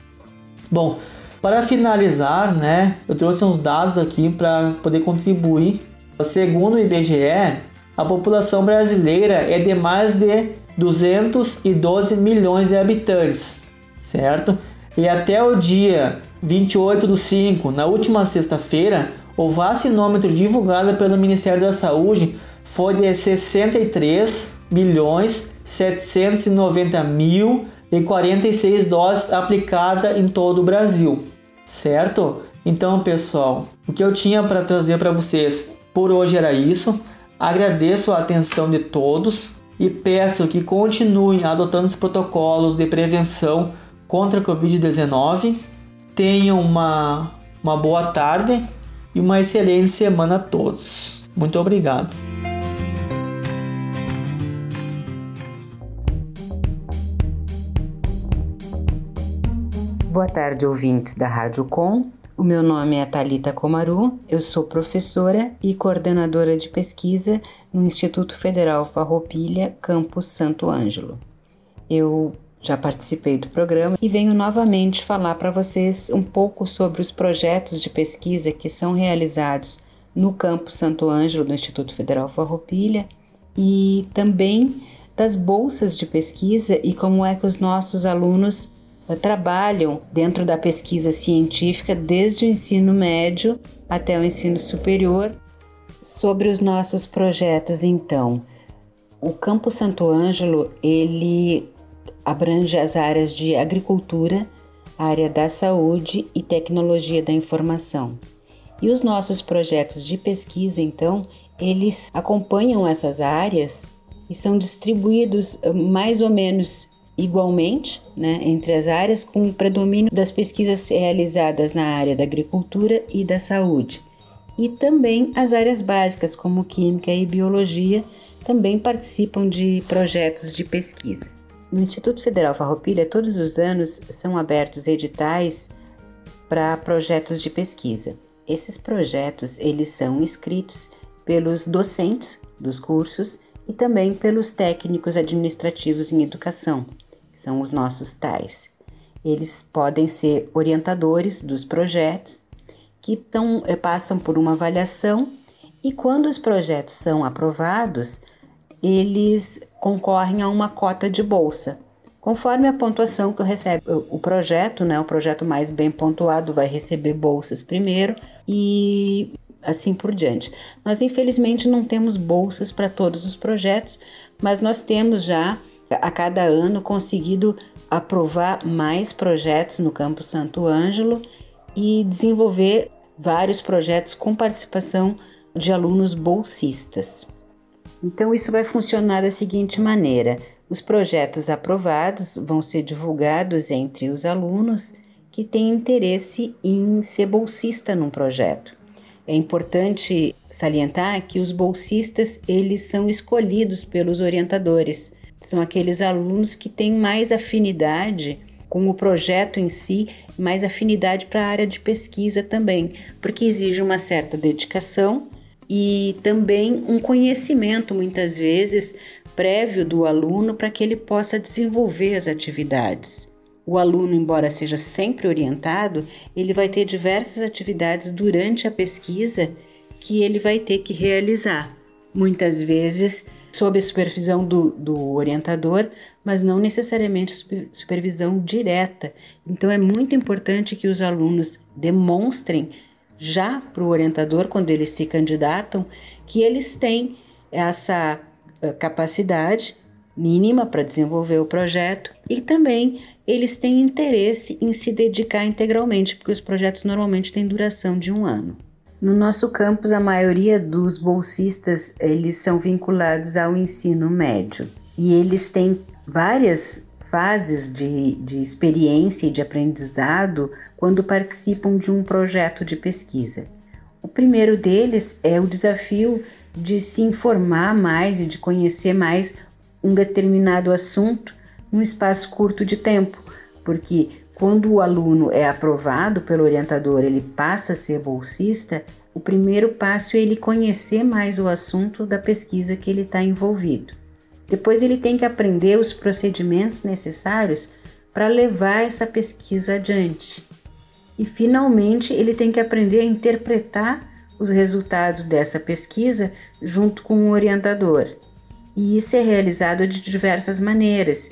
Bom, 0.72 0.98
para 1.42 1.62
finalizar, 1.62 2.56
né, 2.56 2.98
eu 3.08 3.16
trouxe 3.16 3.44
uns 3.44 3.58
dados 3.58 3.98
aqui 3.98 4.30
para 4.30 4.74
poder 4.82 5.02
contribuir. 5.02 5.82
Segundo 6.24 6.76
o 6.76 6.80
IBGE, 6.80 7.58
a 7.98 8.06
população 8.06 8.64
brasileira 8.64 9.34
é 9.34 9.60
de 9.60 9.74
mais 9.74 10.14
de 10.14 10.50
212 10.82 12.18
milhões 12.18 12.70
de 12.70 12.76
habitantes, 12.76 13.64
certo? 14.00 14.58
E 14.98 15.08
até 15.08 15.42
o 15.42 15.56
dia 15.56 16.20
28 16.42 17.06
do 17.06 17.16
5, 17.16 17.70
na 17.72 17.86
última 17.86 18.26
sexta-feira, 18.26 19.12
o 19.38 19.48
vacinômetro 19.48 20.34
divulgado 20.34 20.96
pelo 20.96 21.18
Ministério 21.18 21.62
da 21.62 21.72
Saúde 21.72 22.36
foi 22.64 22.96
de 22.96 23.14
63 23.14 24.60
milhões 24.72 25.54
790 25.64 27.04
mil 27.04 27.66
e 27.92 28.02
46 28.02 28.86
doses 28.86 29.32
aplicadas 29.32 30.18
em 30.18 30.28
todo 30.28 30.62
o 30.62 30.64
Brasil, 30.64 31.24
certo? 31.64 32.42
Então, 32.66 33.00
pessoal, 33.00 33.68
o 33.88 33.94
que 33.94 34.04
eu 34.04 34.12
tinha 34.12 34.42
para 34.44 34.64
trazer 34.64 34.98
para 34.98 35.12
vocês 35.12 35.74
por 35.94 36.12
hoje 36.12 36.38
era 36.38 36.52
isso. 36.52 37.00
Agradeço 37.40 38.12
a 38.12 38.20
atenção 38.20 38.70
de 38.70 38.80
todos 38.80 39.61
e 39.80 39.90
peço 39.90 40.48
que 40.48 40.62
continuem 40.62 41.44
adotando 41.44 41.88
os 41.88 41.96
protocolos 41.96 42.76
de 42.76 42.86
prevenção 42.86 43.72
contra 44.08 44.40
a 44.40 44.44
Covid-19. 44.44 45.58
Tenham 46.14 46.60
uma, 46.60 47.32
uma 47.64 47.78
boa 47.78 48.12
tarde 48.12 48.62
e 49.16 49.20
uma 49.20 49.40
excelente 49.40 49.90
semana 49.90 50.36
a 50.36 50.40
todos. 50.40 51.24
Muito 51.36 51.58
obrigado. 51.60 52.14
Boa 60.12 60.28
tarde, 60.28 60.66
ouvintes 60.66 61.16
da 61.16 61.28
Rádio 61.28 61.64
Com. 61.64 62.12
O 62.38 62.44
meu 62.44 62.64
nome 62.64 62.96
é 62.96 63.06
Talita 63.06 63.52
Comaru, 63.52 64.18
eu 64.28 64.42
sou 64.42 64.64
professora 64.64 65.52
e 65.62 65.76
coordenadora 65.76 66.58
de 66.58 66.70
pesquisa 66.70 67.42
no 67.74 67.84
Instituto 67.86 68.38
Federal 68.40 68.86
Farroupilha, 68.86 69.76
campus 69.82 70.28
Santo 70.28 70.70
Ângelo. 70.70 71.20
Eu 71.90 72.34
já 72.62 72.78
participei 72.78 73.38
do 73.38 73.50
programa 73.50 73.98
e 74.02 74.08
venho 74.08 74.34
novamente 74.34 75.04
falar 75.04 75.36
para 75.36 75.52
vocês 75.52 76.10
um 76.10 76.24
pouco 76.24 76.66
sobre 76.66 77.02
os 77.02 77.12
projetos 77.12 77.82
de 77.82 77.90
pesquisa 77.90 78.52
que 78.52 78.70
são 78.70 78.94
realizados 78.94 79.80
no 80.16 80.34
campus 80.34 80.76
Santo 80.76 81.10
Ângelo 81.10 81.44
do 81.44 81.54
Instituto 81.54 81.94
Federal 81.94 82.30
Farroupilha 82.30 83.08
e 83.58 84.08
também 84.14 84.82
das 85.18 85.36
bolsas 85.36 85.98
de 85.98 86.06
pesquisa 86.06 86.80
e 86.82 86.94
como 86.94 87.26
é 87.26 87.36
que 87.36 87.46
os 87.46 87.60
nossos 87.60 88.06
alunos 88.06 88.70
trabalham 89.16 90.02
dentro 90.12 90.46
da 90.46 90.58
pesquisa 90.58 91.12
científica 91.12 91.96
desde 91.96 92.46
o 92.46 92.48
ensino 92.50 92.94
médio 92.94 93.60
até 93.90 94.18
o 94.18 94.24
ensino 94.24 94.60
superior. 94.60 95.36
Sobre 96.02 96.50
os 96.50 96.60
nossos 96.60 97.06
projetos, 97.06 97.84
então, 97.84 98.42
o 99.20 99.32
Campo 99.34 99.70
Santo 99.70 100.08
Ângelo 100.08 100.72
ele 100.82 101.70
abrange 102.26 102.78
as 102.78 102.96
áreas 102.96 103.36
de 103.36 103.56
agricultura, 103.56 104.48
área 104.98 105.30
da 105.30 105.48
saúde 105.50 106.28
e 106.34 106.42
tecnologia 106.42 107.22
da 107.22 107.32
informação. 107.32 108.18
E 108.82 108.90
os 108.90 109.02
nossos 109.04 109.42
projetos 109.42 110.04
de 110.04 110.18
pesquisa, 110.18 110.82
então, 110.82 111.28
eles 111.60 112.10
acompanham 112.14 112.88
essas 112.88 113.22
áreas 113.22 113.86
e 114.30 114.34
são 114.34 114.58
distribuídos 114.58 115.60
eh, 115.62 115.72
mais 115.72 116.22
ou 116.22 116.30
menos 116.30 116.90
igualmente 117.24 118.02
né, 118.16 118.40
entre 118.44 118.74
as 118.74 118.88
áreas, 118.88 119.24
com 119.24 119.44
o 119.44 119.54
predomínio 119.54 120.12
das 120.12 120.32
pesquisas 120.32 120.88
realizadas 120.88 121.74
na 121.74 121.86
área 121.86 122.16
da 122.16 122.24
agricultura 122.24 123.04
e 123.10 123.24
da 123.24 123.40
saúde. 123.40 124.02
E 124.58 124.70
também 124.70 125.32
as 125.36 125.54
áreas 125.54 125.82
básicas, 125.82 126.36
como 126.36 126.64
química 126.64 127.12
e 127.12 127.26
biologia, 127.26 128.04
também 128.44 128.78
participam 128.78 129.48
de 129.48 129.84
projetos 129.88 130.56
de 130.56 130.64
pesquisa. 130.64 131.30
No 131.72 131.80
Instituto 131.80 132.22
Federal 132.22 132.54
Farroupilha, 132.54 133.06
todos 133.06 133.38
os 133.38 133.58
anos 133.58 134.02
são 134.10 134.38
abertos 134.38 134.88
editais 134.88 135.70
para 136.50 136.76
projetos 136.76 137.42
de 137.42 137.50
pesquisa. 137.50 138.18
Esses 138.48 138.78
projetos 138.78 139.58
eles 139.58 139.90
são 139.90 140.22
escritos 140.22 140.90
pelos 141.24 141.66
docentes 141.66 142.40
dos 142.60 142.80
cursos 142.80 143.40
e 143.68 143.74
também 143.74 144.14
pelos 144.14 144.52
técnicos 144.52 145.16
administrativos 145.16 146.12
em 146.12 146.24
educação, 146.24 146.86
são 147.42 147.60
os 147.60 147.72
nossos 147.72 148.16
tais. 148.16 148.70
Eles 149.26 149.66
podem 149.74 150.08
ser 150.08 150.50
orientadores 150.54 151.42
dos 151.42 151.66
projetos 151.66 152.44
que 153.02 153.16
tão, 153.16 153.64
eh, 153.66 153.76
passam 153.76 154.20
por 154.20 154.38
uma 154.38 154.52
avaliação 154.52 155.28
e 155.84 155.92
quando 155.92 156.28
os 156.28 156.38
projetos 156.38 156.94
são 156.94 157.26
aprovados, 157.26 158.22
eles 158.82 159.60
concorrem 159.80 160.44
a 160.44 160.50
uma 160.50 160.70
cota 160.70 161.10
de 161.10 161.24
bolsa. 161.24 161.80
Conforme 162.20 162.68
a 162.68 162.74
pontuação 162.74 163.34
que 163.34 163.42
recebe 163.42 163.84
o 163.88 164.20
projeto, 164.20 164.86
né, 164.86 165.00
o 165.00 165.04
projeto 165.04 165.44
mais 165.44 165.72
bem 165.72 165.90
pontuado 165.90 166.54
vai 166.54 166.68
receber 166.68 167.16
bolsas 167.16 167.60
primeiro 167.60 168.16
e 168.48 169.34
assim 169.64 169.96
por 169.96 170.14
diante. 170.14 170.52
Nós 170.86 171.02
infelizmente 171.02 171.68
não 171.68 171.84
temos 171.84 172.18
bolsas 172.18 172.72
para 172.72 172.88
todos 172.88 173.26
os 173.26 173.36
projetos, 173.36 174.00
mas 174.40 174.62
nós 174.62 174.84
temos 174.84 175.24
já 175.24 175.58
a 175.96 176.12
cada 176.12 176.44
ano 176.44 176.82
conseguido 176.82 177.56
aprovar 177.90 178.66
mais 178.66 179.12
projetos 179.12 179.80
no 179.80 179.92
Campo 179.92 180.24
Santo 180.24 180.66
Ângelo 180.66 181.22
e 181.76 182.06
desenvolver 182.08 182.92
vários 183.18 183.62
projetos 183.62 184.14
com 184.14 184.36
participação 184.36 185.16
de 185.56 185.72
alunos 185.72 186.14
bolsistas. 186.14 187.28
Então, 188.04 188.34
isso 188.34 188.52
vai 188.52 188.64
funcionar 188.64 189.22
da 189.22 189.32
seguinte 189.32 189.80
maneira: 189.80 190.38
os 190.70 190.82
projetos 190.82 191.50
aprovados 191.50 192.38
vão 192.38 192.62
ser 192.62 192.82
divulgados 192.84 193.70
entre 193.70 194.10
os 194.10 194.26
alunos 194.26 194.94
que 195.30 195.44
têm 195.44 195.70
interesse 195.70 196.56
em 196.64 197.04
ser 197.04 197.26
bolsista 197.26 197.96
num 197.96 198.10
projeto. 198.10 198.76
É 199.28 199.36
importante 199.36 200.36
salientar 200.50 201.26
que 201.28 201.40
os 201.40 201.52
bolsistas 201.52 202.40
eles 202.48 202.90
são 202.90 203.08
escolhidos 203.08 203.86
pelos 203.86 204.20
orientadores. 204.20 205.14
São 205.42 205.60
aqueles 205.60 206.00
alunos 206.00 206.56
que 206.56 206.70
têm 206.70 206.94
mais 206.94 207.32
afinidade 207.32 208.40
com 208.70 208.90
o 208.90 208.94
projeto 208.94 209.60
em 209.60 209.68
si, 209.68 210.08
mais 210.40 210.64
afinidade 210.64 211.26
para 211.26 211.42
a 211.42 211.48
área 211.48 211.68
de 211.68 211.80
pesquisa 211.80 212.42
também, 212.42 212.94
porque 213.20 213.44
exige 213.44 213.82
uma 213.82 213.98
certa 213.98 214.38
dedicação 214.38 215.28
e 215.70 216.16
também 216.24 216.84
um 216.88 217.00
conhecimento, 217.00 217.94
muitas 217.94 218.38
vezes, 218.38 218.96
prévio 219.36 219.84
do 219.84 220.06
aluno 220.06 220.54
para 220.54 220.70
que 220.70 220.84
ele 220.84 220.96
possa 220.96 221.38
desenvolver 221.38 222.16
as 222.16 222.28
atividades. 222.28 223.28
O 223.66 223.78
aluno, 223.78 224.14
embora 224.14 224.50
seja 224.50 224.78
sempre 224.78 225.28
orientado, 225.28 226.06
ele 226.36 226.54
vai 226.54 226.68
ter 226.68 226.86
diversas 226.86 227.44
atividades 227.44 228.12
durante 228.12 228.68
a 228.68 228.72
pesquisa 228.72 229.52
que 230.00 230.24
ele 230.24 230.40
vai 230.40 230.60
ter 230.60 230.80
que 230.80 230.94
realizar. 230.94 231.76
Muitas 232.14 232.62
vezes 232.62 233.26
sob 233.52 233.78
a 233.78 233.82
supervisão 233.82 234.46
do, 234.46 234.72
do 234.72 235.14
orientador, 235.14 235.90
mas 236.24 236.42
não 236.42 236.60
necessariamente 236.60 237.46
supervisão 237.72 238.40
direta. 238.40 239.14
Então 239.46 239.70
é 239.70 239.78
muito 239.78 240.16
importante 240.16 240.76
que 240.76 240.88
os 240.88 241.02
alunos 241.02 241.60
demonstrem 241.76 242.70
já 243.18 243.62
para 243.62 243.84
o 243.84 243.88
orientador, 243.88 244.48
quando 244.48 244.72
eles 244.72 244.90
se 244.90 245.06
candidatam, 245.06 245.86
que 246.26 246.42
eles 246.42 246.76
têm 246.76 247.18
essa 247.52 248.20
eh, 248.62 248.74
capacidade 248.74 249.76
mínima 250.18 250.66
para 250.66 250.84
desenvolver 250.84 251.40
o 251.40 251.46
projeto 251.46 252.12
e 252.30 252.42
também 252.42 253.02
eles 253.28 253.58
têm 253.58 253.82
interesse 253.82 254.58
em 254.60 254.74
se 254.74 254.92
dedicar 254.92 255.46
integralmente, 255.46 256.16
porque 256.16 256.32
os 256.32 256.42
projetos 256.42 256.84
normalmente 256.84 257.32
têm 257.32 257.48
duração 257.48 257.98
de 257.98 258.12
um 258.12 258.26
ano. 258.26 258.58
No 259.02 259.16
nosso 259.16 259.50
campus, 259.50 259.92
a 259.92 260.00
maioria 260.00 260.60
dos 260.60 261.00
bolsistas 261.00 261.92
eles 262.00 262.38
são 262.38 262.60
vinculados 262.60 263.36
ao 263.36 263.58
ensino 263.58 264.08
médio 264.08 264.68
e 264.96 265.16
eles 265.16 265.50
têm 265.50 265.82
várias 266.06 266.84
fases 267.10 267.74
de, 267.74 268.14
de 268.14 268.40
experiência 268.40 269.26
e 269.26 269.32
de 269.32 269.42
aprendizado 269.42 270.52
quando 270.78 271.04
participam 271.04 271.78
de 271.78 271.90
um 271.90 272.04
projeto 272.04 272.64
de 272.64 272.76
pesquisa. 272.76 273.48
O 274.04 274.08
primeiro 274.08 274.56
deles 274.56 275.18
é 275.24 275.42
o 275.42 275.48
desafio 275.48 276.24
de 276.54 276.80
se 276.80 277.02
informar 277.02 277.74
mais 277.74 278.20
e 278.20 278.28
de 278.28 278.38
conhecer 278.38 278.94
mais 278.94 279.34
um 279.84 279.96
determinado 279.96 280.72
assunto 280.72 281.34
num 281.72 281.82
espaço 281.82 282.30
curto 282.30 282.64
de 282.64 282.78
tempo, 282.78 283.18
porque 283.64 284.21
quando 284.42 284.74
o 284.74 284.82
aluno 284.82 285.32
é 285.32 285.48
aprovado 285.48 286.22
pelo 286.22 286.44
orientador, 286.44 287.04
ele 287.04 287.22
passa 287.22 287.74
a 287.74 287.76
ser 287.76 288.00
bolsista, 288.00 288.84
o 289.14 289.20
primeiro 289.20 289.70
passo 289.70 290.18
é 290.18 290.20
ele 290.20 290.36
conhecer 290.36 291.04
mais 291.04 291.38
o 291.38 291.48
assunto 291.48 292.08
da 292.08 292.18
pesquisa 292.18 292.76
que 292.76 292.90
ele 292.90 293.04
está 293.04 293.22
envolvido. 293.22 293.94
Depois 294.48 294.82
ele 294.82 294.98
tem 294.98 295.16
que 295.16 295.24
aprender 295.24 295.78
os 295.78 295.94
procedimentos 295.94 296.82
necessários 296.82 297.70
para 298.12 298.28
levar 298.28 298.82
essa 298.82 299.06
pesquisa 299.06 299.76
adiante. 299.76 300.44
E 301.20 301.24
finalmente 301.24 302.12
ele 302.12 302.34
tem 302.34 302.52
que 302.52 302.60
aprender 302.60 303.02
a 303.02 303.06
interpretar 303.06 304.00
os 304.40 304.50
resultados 304.50 305.24
dessa 305.24 305.60
pesquisa 305.60 306.34
junto 306.60 307.04
com 307.04 307.30
o 307.30 307.30
orientador. 307.30 308.08
E 308.76 308.98
isso 308.98 309.16
é 309.16 309.22
realizado 309.22 309.86
de 309.86 310.02
diversas 310.02 310.60
maneiras. 310.60 311.30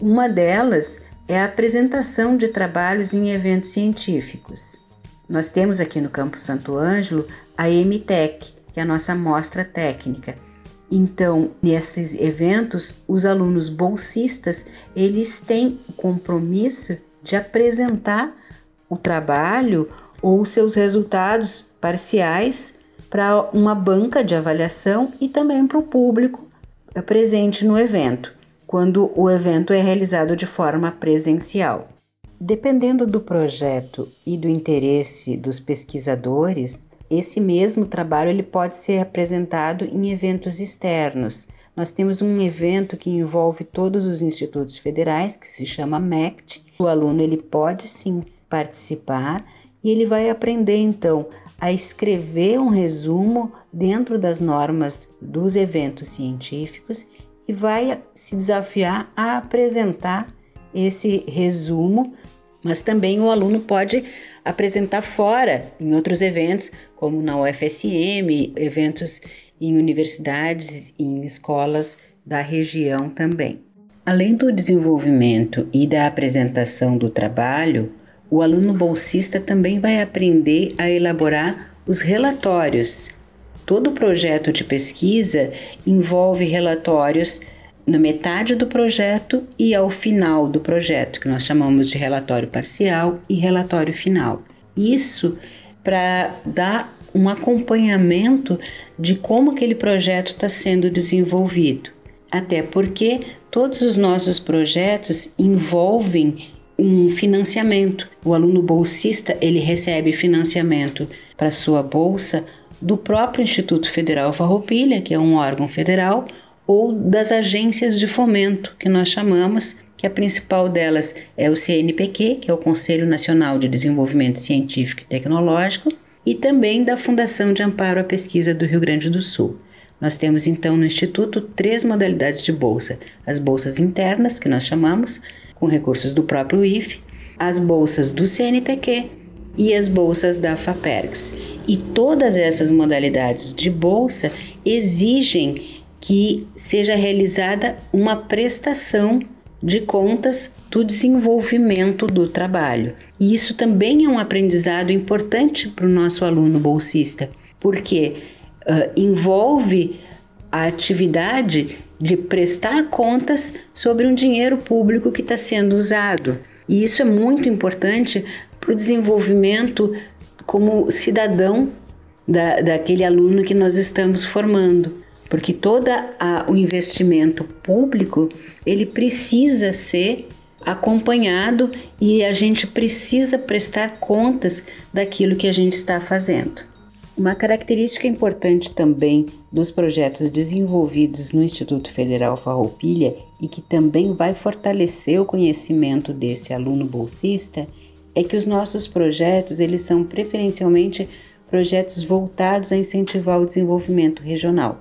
Uma 0.00 0.28
delas 0.28 1.00
é 1.26 1.38
a 1.38 1.46
apresentação 1.46 2.36
de 2.36 2.48
trabalhos 2.48 3.14
em 3.14 3.30
eventos 3.30 3.70
científicos. 3.70 4.76
Nós 5.28 5.48
temos 5.48 5.80
aqui 5.80 6.00
no 6.00 6.10
Campo 6.10 6.38
Santo 6.38 6.76
Ângelo 6.76 7.26
a 7.56 7.68
MTEC, 7.68 8.52
que 8.72 8.80
é 8.80 8.82
a 8.82 8.86
nossa 8.86 9.14
mostra 9.14 9.64
técnica. 9.64 10.36
Então, 10.90 11.50
nesses 11.62 12.14
eventos, 12.14 12.94
os 13.08 13.24
alunos 13.24 13.70
bolsistas, 13.70 14.66
eles 14.94 15.40
têm 15.40 15.80
o 15.88 15.92
compromisso 15.92 16.96
de 17.22 17.36
apresentar 17.36 18.36
o 18.88 18.96
trabalho 18.96 19.90
ou 20.20 20.44
seus 20.44 20.74
resultados 20.74 21.66
parciais 21.80 22.74
para 23.08 23.48
uma 23.52 23.74
banca 23.74 24.22
de 24.22 24.34
avaliação 24.34 25.12
e 25.20 25.28
também 25.28 25.66
para 25.66 25.78
o 25.78 25.82
público 25.82 26.46
presente 27.02 27.64
no 27.64 27.78
evento, 27.78 28.32
quando 28.74 29.12
o 29.14 29.30
evento 29.30 29.72
é 29.72 29.80
realizado 29.80 30.34
de 30.34 30.46
forma 30.46 30.90
presencial. 30.90 31.86
Dependendo 32.40 33.06
do 33.06 33.20
projeto 33.20 34.08
e 34.26 34.36
do 34.36 34.48
interesse 34.48 35.36
dos 35.36 35.60
pesquisadores, 35.60 36.88
esse 37.08 37.40
mesmo 37.40 37.86
trabalho 37.86 38.30
ele 38.30 38.42
pode 38.42 38.76
ser 38.76 38.98
apresentado 38.98 39.84
em 39.84 40.10
eventos 40.10 40.58
externos. 40.58 41.46
Nós 41.76 41.92
temos 41.92 42.20
um 42.20 42.40
evento 42.40 42.96
que 42.96 43.10
envolve 43.10 43.62
todos 43.62 44.06
os 44.06 44.20
institutos 44.20 44.76
federais, 44.76 45.36
que 45.36 45.46
se 45.46 45.64
chama 45.64 46.00
MECT. 46.00 46.64
O 46.76 46.88
aluno 46.88 47.22
ele 47.22 47.36
pode 47.36 47.86
sim 47.86 48.24
participar 48.50 49.46
e 49.84 49.88
ele 49.88 50.04
vai 50.04 50.28
aprender 50.28 50.78
então 50.78 51.28
a 51.60 51.70
escrever 51.70 52.58
um 52.58 52.70
resumo 52.70 53.52
dentro 53.72 54.18
das 54.18 54.40
normas 54.40 55.08
dos 55.22 55.54
eventos 55.54 56.08
científicos 56.08 57.06
e 57.46 57.52
vai 57.52 58.00
se 58.14 58.34
desafiar 58.36 59.12
a 59.16 59.38
apresentar 59.38 60.28
esse 60.74 61.24
resumo, 61.28 62.14
mas 62.62 62.82
também 62.82 63.20
o 63.20 63.30
aluno 63.30 63.60
pode 63.60 64.04
apresentar 64.44 65.02
fora 65.02 65.64
em 65.80 65.94
outros 65.94 66.20
eventos, 66.20 66.70
como 66.96 67.22
na 67.22 67.40
UFSM, 67.40 68.52
eventos 68.56 69.20
em 69.60 69.76
universidades 69.76 70.92
em 70.98 71.24
escolas 71.24 71.98
da 72.24 72.40
região 72.40 73.08
também. 73.08 73.60
Além 74.04 74.34
do 74.34 74.52
desenvolvimento 74.52 75.66
e 75.72 75.86
da 75.86 76.06
apresentação 76.06 76.98
do 76.98 77.08
trabalho, 77.08 77.92
o 78.30 78.42
aluno 78.42 78.74
bolsista 78.74 79.40
também 79.40 79.78
vai 79.78 80.02
aprender 80.02 80.74
a 80.76 80.90
elaborar 80.90 81.74
os 81.86 82.00
relatórios. 82.00 83.08
Todo 83.66 83.92
projeto 83.92 84.52
de 84.52 84.62
pesquisa 84.62 85.52
envolve 85.86 86.44
relatórios 86.44 87.40
na 87.86 87.98
metade 87.98 88.54
do 88.54 88.66
projeto 88.66 89.42
e 89.58 89.74
ao 89.74 89.90
final 89.90 90.48
do 90.48 90.60
projeto, 90.60 91.20
que 91.20 91.28
nós 91.28 91.44
chamamos 91.44 91.88
de 91.88 91.98
relatório 91.98 92.48
parcial 92.48 93.20
e 93.28 93.34
relatório 93.34 93.92
final. 93.92 94.42
Isso 94.76 95.38
para 95.82 96.34
dar 96.44 96.96
um 97.14 97.28
acompanhamento 97.28 98.58
de 98.98 99.14
como 99.14 99.52
aquele 99.52 99.74
projeto 99.74 100.28
está 100.28 100.48
sendo 100.48 100.90
desenvolvido. 100.90 101.90
Até 102.30 102.62
porque 102.62 103.20
todos 103.50 103.82
os 103.82 103.96
nossos 103.96 104.40
projetos 104.40 105.30
envolvem 105.38 106.48
um 106.76 107.10
financiamento. 107.10 108.08
O 108.24 108.34
aluno 108.34 108.60
bolsista 108.60 109.36
ele 109.40 109.60
recebe 109.60 110.12
financiamento 110.12 111.08
para 111.36 111.50
sua 111.50 111.82
bolsa 111.82 112.44
do 112.80 112.96
próprio 112.96 113.42
Instituto 113.42 113.90
Federal 113.90 114.32
Farroupilha, 114.32 115.00
que 115.00 115.14
é 115.14 115.18
um 115.18 115.34
órgão 115.34 115.68
federal, 115.68 116.26
ou 116.66 116.92
das 116.92 117.30
agências 117.30 117.98
de 117.98 118.06
fomento, 118.06 118.74
que 118.78 118.88
nós 118.88 119.08
chamamos, 119.08 119.76
que 119.96 120.06
a 120.06 120.10
principal 120.10 120.68
delas 120.68 121.14
é 121.36 121.50
o 121.50 121.56
CNPq, 121.56 122.36
que 122.36 122.50
é 122.50 122.54
o 122.54 122.58
Conselho 122.58 123.06
Nacional 123.06 123.58
de 123.58 123.68
Desenvolvimento 123.68 124.40
Científico 124.40 125.02
e 125.02 125.06
Tecnológico, 125.06 125.92
e 126.26 126.34
também 126.34 126.84
da 126.84 126.96
Fundação 126.96 127.52
de 127.52 127.62
Amparo 127.62 128.00
à 128.00 128.04
Pesquisa 128.04 128.54
do 128.54 128.64
Rio 128.64 128.80
Grande 128.80 129.10
do 129.10 129.20
Sul. 129.20 129.58
Nós 130.00 130.16
temos 130.16 130.46
então 130.46 130.76
no 130.76 130.84
Instituto 130.84 131.40
três 131.40 131.84
modalidades 131.84 132.42
de 132.42 132.52
bolsa: 132.52 132.98
as 133.26 133.38
bolsas 133.38 133.78
internas, 133.78 134.38
que 134.38 134.48
nós 134.48 134.64
chamamos, 134.64 135.20
com 135.54 135.66
recursos 135.66 136.12
do 136.12 136.22
próprio 136.22 136.64
IFE, 136.64 137.00
as 137.38 137.58
bolsas 137.58 138.10
do 138.10 138.26
CNPq 138.26 139.23
e 139.56 139.74
as 139.74 139.88
bolsas 139.88 140.36
da 140.36 140.56
FAPERGS. 140.56 141.32
E 141.66 141.76
todas 141.76 142.36
essas 142.36 142.70
modalidades 142.70 143.54
de 143.54 143.70
bolsa 143.70 144.30
exigem 144.64 145.82
que 146.00 146.46
seja 146.54 146.94
realizada 146.94 147.78
uma 147.92 148.16
prestação 148.16 149.20
de 149.62 149.80
contas 149.80 150.52
do 150.70 150.84
desenvolvimento 150.84 152.06
do 152.06 152.28
trabalho. 152.28 152.94
E 153.18 153.34
isso 153.34 153.54
também 153.54 154.04
é 154.04 154.08
um 154.08 154.18
aprendizado 154.18 154.92
importante 154.92 155.68
para 155.68 155.86
o 155.86 155.88
nosso 155.88 156.24
aluno 156.24 156.58
bolsista, 156.58 157.30
porque 157.58 158.16
uh, 158.66 158.90
envolve 158.94 159.98
a 160.52 160.66
atividade 160.66 161.78
de 161.98 162.16
prestar 162.16 162.90
contas 162.90 163.54
sobre 163.72 164.06
um 164.06 164.14
dinheiro 164.14 164.58
público 164.58 165.10
que 165.10 165.22
está 165.22 165.38
sendo 165.38 165.74
usado. 165.76 166.38
E 166.68 166.84
isso 166.84 167.00
é 167.00 167.04
muito 167.04 167.48
importante 167.48 168.24
para 168.64 168.72
o 168.72 168.76
desenvolvimento 168.76 169.94
como 170.46 170.90
cidadão 170.90 171.70
da, 172.26 172.60
daquele 172.60 173.04
aluno 173.04 173.44
que 173.44 173.54
nós 173.54 173.76
estamos 173.76 174.24
formando 174.24 175.04
porque 175.34 175.52
todo 175.52 175.90
o 176.48 176.54
investimento 176.54 177.42
público 177.42 178.28
ele 178.64 178.86
precisa 178.86 179.72
ser 179.72 180.28
acompanhado 180.64 181.72
e 182.00 182.24
a 182.24 182.32
gente 182.32 182.68
precisa 182.68 183.36
prestar 183.36 183.98
contas 183.98 184.62
daquilo 184.92 185.34
que 185.34 185.48
a 185.48 185.52
gente 185.52 185.72
está 185.72 186.00
fazendo. 186.00 186.62
Uma 187.16 187.34
característica 187.34 188.06
importante 188.06 188.70
também 188.70 189.26
dos 189.50 189.72
projetos 189.72 190.30
desenvolvidos 190.30 191.32
no 191.32 191.42
Instituto 191.42 191.92
Federal 191.92 192.36
Farroupilha 192.36 193.16
e 193.40 193.48
que 193.48 193.60
também 193.60 194.12
vai 194.12 194.34
fortalecer 194.34 195.20
o 195.20 195.24
conhecimento 195.24 196.12
desse 196.12 196.52
aluno 196.52 196.84
bolsista 196.84 197.66
é 198.14 198.22
que 198.22 198.36
os 198.36 198.46
nossos 198.46 198.86
projetos 198.86 199.60
eles 199.60 199.80
são 199.82 200.04
preferencialmente 200.04 201.08
projetos 201.48 202.02
voltados 202.02 202.72
a 202.72 202.76
incentivar 202.76 203.40
o 203.40 203.46
desenvolvimento 203.46 204.22
regional. 204.22 204.80